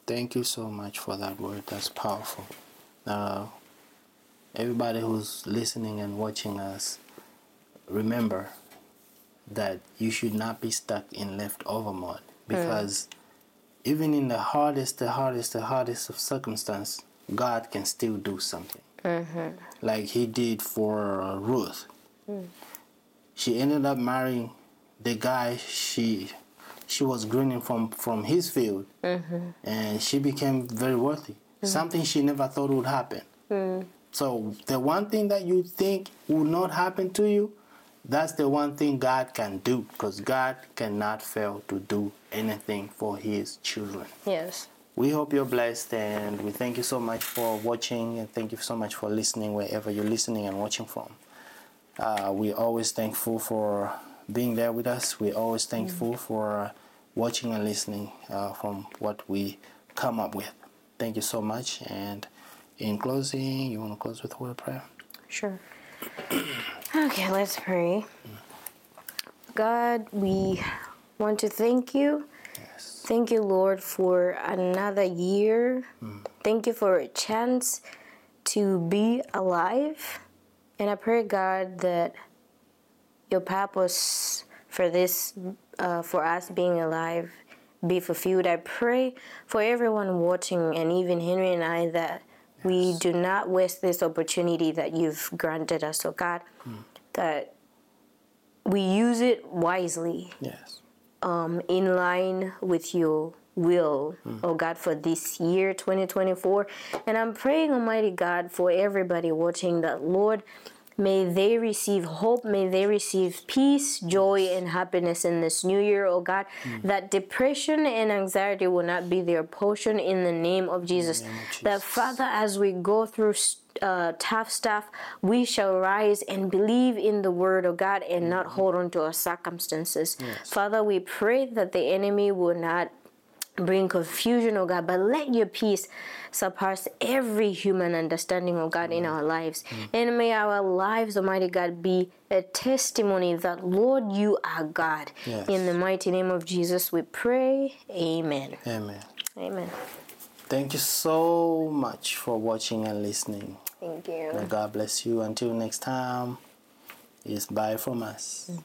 Thank 0.06 0.34
you 0.34 0.42
so 0.42 0.68
much 0.68 0.98
for 0.98 1.16
that 1.16 1.38
word. 1.38 1.64
That's 1.66 1.88
powerful. 1.88 2.44
Uh, 3.06 3.46
everybody 4.54 5.00
who's 5.00 5.46
listening 5.46 6.00
and 6.00 6.18
watching 6.18 6.60
us, 6.60 6.98
remember 7.88 8.50
that 9.50 9.80
you 9.98 10.10
should 10.10 10.34
not 10.34 10.60
be 10.60 10.70
stuck 10.70 11.04
in 11.12 11.36
leftover 11.36 11.92
mode 11.92 12.20
because 12.46 13.08
even 13.84 14.14
in 14.14 14.28
the 14.28 14.38
hardest, 14.38 14.98
the 14.98 15.10
hardest, 15.12 15.52
the 15.54 15.62
hardest 15.62 16.08
of 16.10 16.18
circumstance, 16.18 17.02
God 17.34 17.70
can 17.70 17.84
still 17.84 18.16
do 18.16 18.38
something. 18.38 18.82
Like 19.82 20.06
He 20.06 20.26
did 20.26 20.60
for 20.62 21.22
uh, 21.22 21.36
Ruth. 21.36 21.86
She 23.34 23.58
ended 23.58 23.86
up 23.86 23.96
marrying 23.98 24.50
the 25.02 25.14
guy 25.14 25.56
she 25.56 26.30
she 26.86 27.04
was 27.04 27.24
gleaning 27.24 27.60
from 27.62 27.88
from 27.90 28.24
his 28.24 28.50
field, 28.50 28.84
and 29.64 30.02
she 30.02 30.18
became 30.18 30.68
very 30.68 30.96
wealthy. 30.96 31.36
Something 31.62 32.04
she 32.04 32.22
never 32.22 32.48
thought 32.48 32.70
would 32.70 32.86
happen. 32.86 33.22
So 34.12 34.54
the 34.66 34.78
one 34.78 35.08
thing 35.08 35.28
that 35.28 35.44
you 35.44 35.62
think 35.62 36.08
will 36.28 36.44
not 36.44 36.70
happen 36.72 37.10
to 37.14 37.28
you, 37.28 37.52
that's 38.04 38.32
the 38.32 38.48
one 38.48 38.76
thing 38.76 38.98
God 38.98 39.34
can 39.34 39.58
do, 39.58 39.86
because 39.92 40.20
God 40.20 40.56
cannot 40.74 41.22
fail 41.22 41.62
to 41.68 41.78
do 41.80 42.12
anything 42.32 42.88
for 42.88 43.16
His 43.16 43.56
children. 43.58 44.06
Yes. 44.26 44.68
We 44.96 45.10
hope 45.10 45.32
you're 45.32 45.44
blessed, 45.44 45.94
and 45.94 46.40
we 46.42 46.50
thank 46.50 46.76
you 46.76 46.82
so 46.82 46.98
much 46.98 47.22
for 47.22 47.58
watching, 47.58 48.18
and 48.18 48.32
thank 48.32 48.52
you 48.52 48.58
so 48.58 48.74
much 48.74 48.94
for 48.94 49.08
listening 49.08 49.54
wherever 49.54 49.90
you're 49.90 50.04
listening 50.04 50.46
and 50.46 50.58
watching 50.58 50.86
from. 50.86 51.10
Uh, 51.98 52.30
we're 52.34 52.54
always 52.54 52.90
thankful 52.92 53.38
for 53.38 53.92
being 54.32 54.54
there 54.56 54.72
with 54.72 54.86
us. 54.86 55.20
We're 55.20 55.34
always 55.34 55.66
thankful 55.66 56.16
for 56.16 56.58
uh, 56.58 56.70
watching 57.14 57.52
and 57.52 57.64
listening 57.64 58.12
uh, 58.28 58.52
from 58.54 58.86
what 58.98 59.28
we 59.28 59.58
come 59.94 60.18
up 60.18 60.34
with. 60.34 60.50
Thank 61.00 61.16
you 61.16 61.22
so 61.22 61.40
much. 61.40 61.80
And 61.86 62.26
in 62.76 62.98
closing, 62.98 63.72
you 63.72 63.80
want 63.80 63.92
to 63.92 63.96
close 63.96 64.22
with 64.22 64.34
a 64.34 64.36
word 64.36 64.50
of 64.50 64.58
prayer? 64.58 64.84
Sure. 65.28 65.58
okay, 66.94 67.30
let's 67.30 67.58
pray. 67.58 68.04
God, 69.54 70.06
we 70.12 70.60
want 71.16 71.38
to 71.38 71.48
thank 71.48 71.94
you. 71.94 72.28
Yes. 72.58 73.02
Thank 73.06 73.30
you, 73.30 73.40
Lord, 73.40 73.82
for 73.82 74.32
another 74.44 75.02
year. 75.02 75.84
Mm. 76.02 76.26
Thank 76.44 76.66
you 76.66 76.74
for 76.74 76.98
a 76.98 77.08
chance 77.08 77.80
to 78.52 78.86
be 78.90 79.22
alive. 79.32 80.20
And 80.78 80.90
I 80.90 80.96
pray, 80.96 81.22
God, 81.22 81.78
that 81.78 82.14
your 83.30 83.40
purpose 83.40 84.44
for 84.68 84.90
this, 84.90 85.32
uh, 85.78 86.02
for 86.02 86.22
us 86.22 86.50
being 86.50 86.78
alive, 86.82 87.32
be 87.86 88.00
fulfilled. 88.00 88.46
I 88.46 88.56
pray 88.56 89.14
for 89.46 89.62
everyone 89.62 90.20
watching, 90.20 90.76
and 90.76 90.92
even 90.92 91.20
Henry 91.20 91.52
and 91.52 91.64
I, 91.64 91.88
that 91.90 92.22
we 92.62 92.94
do 92.98 93.12
not 93.12 93.48
waste 93.48 93.80
this 93.80 94.02
opportunity 94.02 94.70
that 94.72 94.94
you've 94.94 95.30
granted 95.36 95.82
us, 95.82 96.04
oh 96.04 96.12
God, 96.12 96.42
that 97.14 97.54
we 98.64 98.80
use 98.82 99.20
it 99.20 99.46
wisely 99.48 100.32
Yes. 100.40 100.82
um, 101.22 101.62
in 101.68 101.96
line 101.96 102.52
with 102.60 102.94
your 102.94 103.32
will, 103.56 104.16
oh 104.42 104.54
God, 104.54 104.76
for 104.78 104.94
this 104.94 105.40
year 105.40 105.72
2024. 105.74 106.66
And 107.06 107.16
I'm 107.16 107.32
praying, 107.34 107.72
Almighty 107.72 108.10
God, 108.10 108.52
for 108.52 108.70
everybody 108.70 109.32
watching 109.32 109.80
that, 109.80 110.02
Lord, 110.04 110.42
may 111.00 111.24
they 111.24 111.58
receive 111.58 112.04
hope, 112.04 112.44
may 112.44 112.68
they 112.68 112.86
receive 112.86 113.42
peace, 113.46 113.98
joy, 114.00 114.46
and 114.48 114.68
happiness 114.68 115.24
in 115.24 115.40
this 115.40 115.64
new 115.64 115.80
year, 115.80 116.06
oh 116.06 116.20
God, 116.20 116.46
that 116.84 117.10
depression 117.10 117.86
and 117.86 118.12
anxiety 118.12 118.66
will 118.66 118.84
not 118.84 119.08
be 119.08 119.22
their 119.22 119.42
portion 119.42 119.98
in 119.98 120.22
the 120.22 120.32
name 120.32 120.68
of 120.68 120.84
Jesus. 120.84 121.22
name 121.22 121.30
of 121.30 121.62
That, 121.62 121.82
Father, 121.82 122.24
as 122.24 122.58
we 122.58 122.72
go 122.72 123.06
through 123.06 123.34
uh, 123.82 124.12
tough 124.18 124.50
stuff, 124.50 124.90
we 125.22 125.44
shall 125.44 125.78
rise 125.78 126.22
and 126.22 126.50
believe 126.50 126.96
in 126.96 127.22
the 127.22 127.30
word 127.30 127.64
of 127.64 127.76
God 127.76 128.02
and 128.02 128.28
not 128.28 128.46
hold 128.46 128.74
on 128.74 128.90
to 128.90 129.02
our 129.02 129.12
circumstances. 129.12 130.16
Yes. 130.20 130.50
Father, 130.50 130.82
we 130.84 131.00
pray 131.00 131.46
that 131.46 131.72
the 131.72 131.92
enemy 131.92 132.30
will 132.32 132.54
not 132.54 132.92
bring 133.60 133.88
confusion, 133.88 134.56
oh 134.56 134.66
God, 134.66 134.86
but 134.86 135.00
let 135.00 135.32
your 135.34 135.46
peace 135.46 135.88
surpass 136.30 136.88
every 137.00 137.52
human 137.52 137.94
understanding, 137.94 138.56
oh 138.56 138.68
God, 138.68 138.92
in 138.92 139.06
our 139.06 139.22
lives. 139.22 139.64
Mm. 139.68 139.88
And 139.92 140.18
may 140.18 140.32
our 140.32 140.60
lives, 140.60 141.16
Almighty 141.16 141.48
God, 141.48 141.82
be 141.82 142.10
a 142.30 142.42
testimony 142.42 143.34
that, 143.36 143.66
Lord, 143.66 144.12
you 144.12 144.38
are 144.44 144.64
God. 144.64 145.12
Yes. 145.26 145.48
In 145.48 145.66
the 145.66 145.74
mighty 145.74 146.10
name 146.10 146.30
of 146.30 146.44
Jesus, 146.44 146.92
we 146.92 147.02
pray. 147.02 147.74
Amen. 147.90 148.56
Amen. 148.66 149.04
Amen. 149.36 149.70
Thank 150.48 150.72
you 150.72 150.78
so 150.78 151.68
much 151.72 152.16
for 152.16 152.38
watching 152.38 152.84
and 152.84 153.02
listening. 153.02 153.56
Thank 153.78 154.08
you. 154.08 154.32
May 154.34 154.44
God 154.46 154.72
bless 154.72 155.06
you. 155.06 155.20
Until 155.20 155.54
next 155.54 155.78
time, 155.78 156.38
it's 157.24 157.46
bye 157.46 157.76
from 157.76 158.02
us. 158.02 158.50
Mm. 158.52 158.64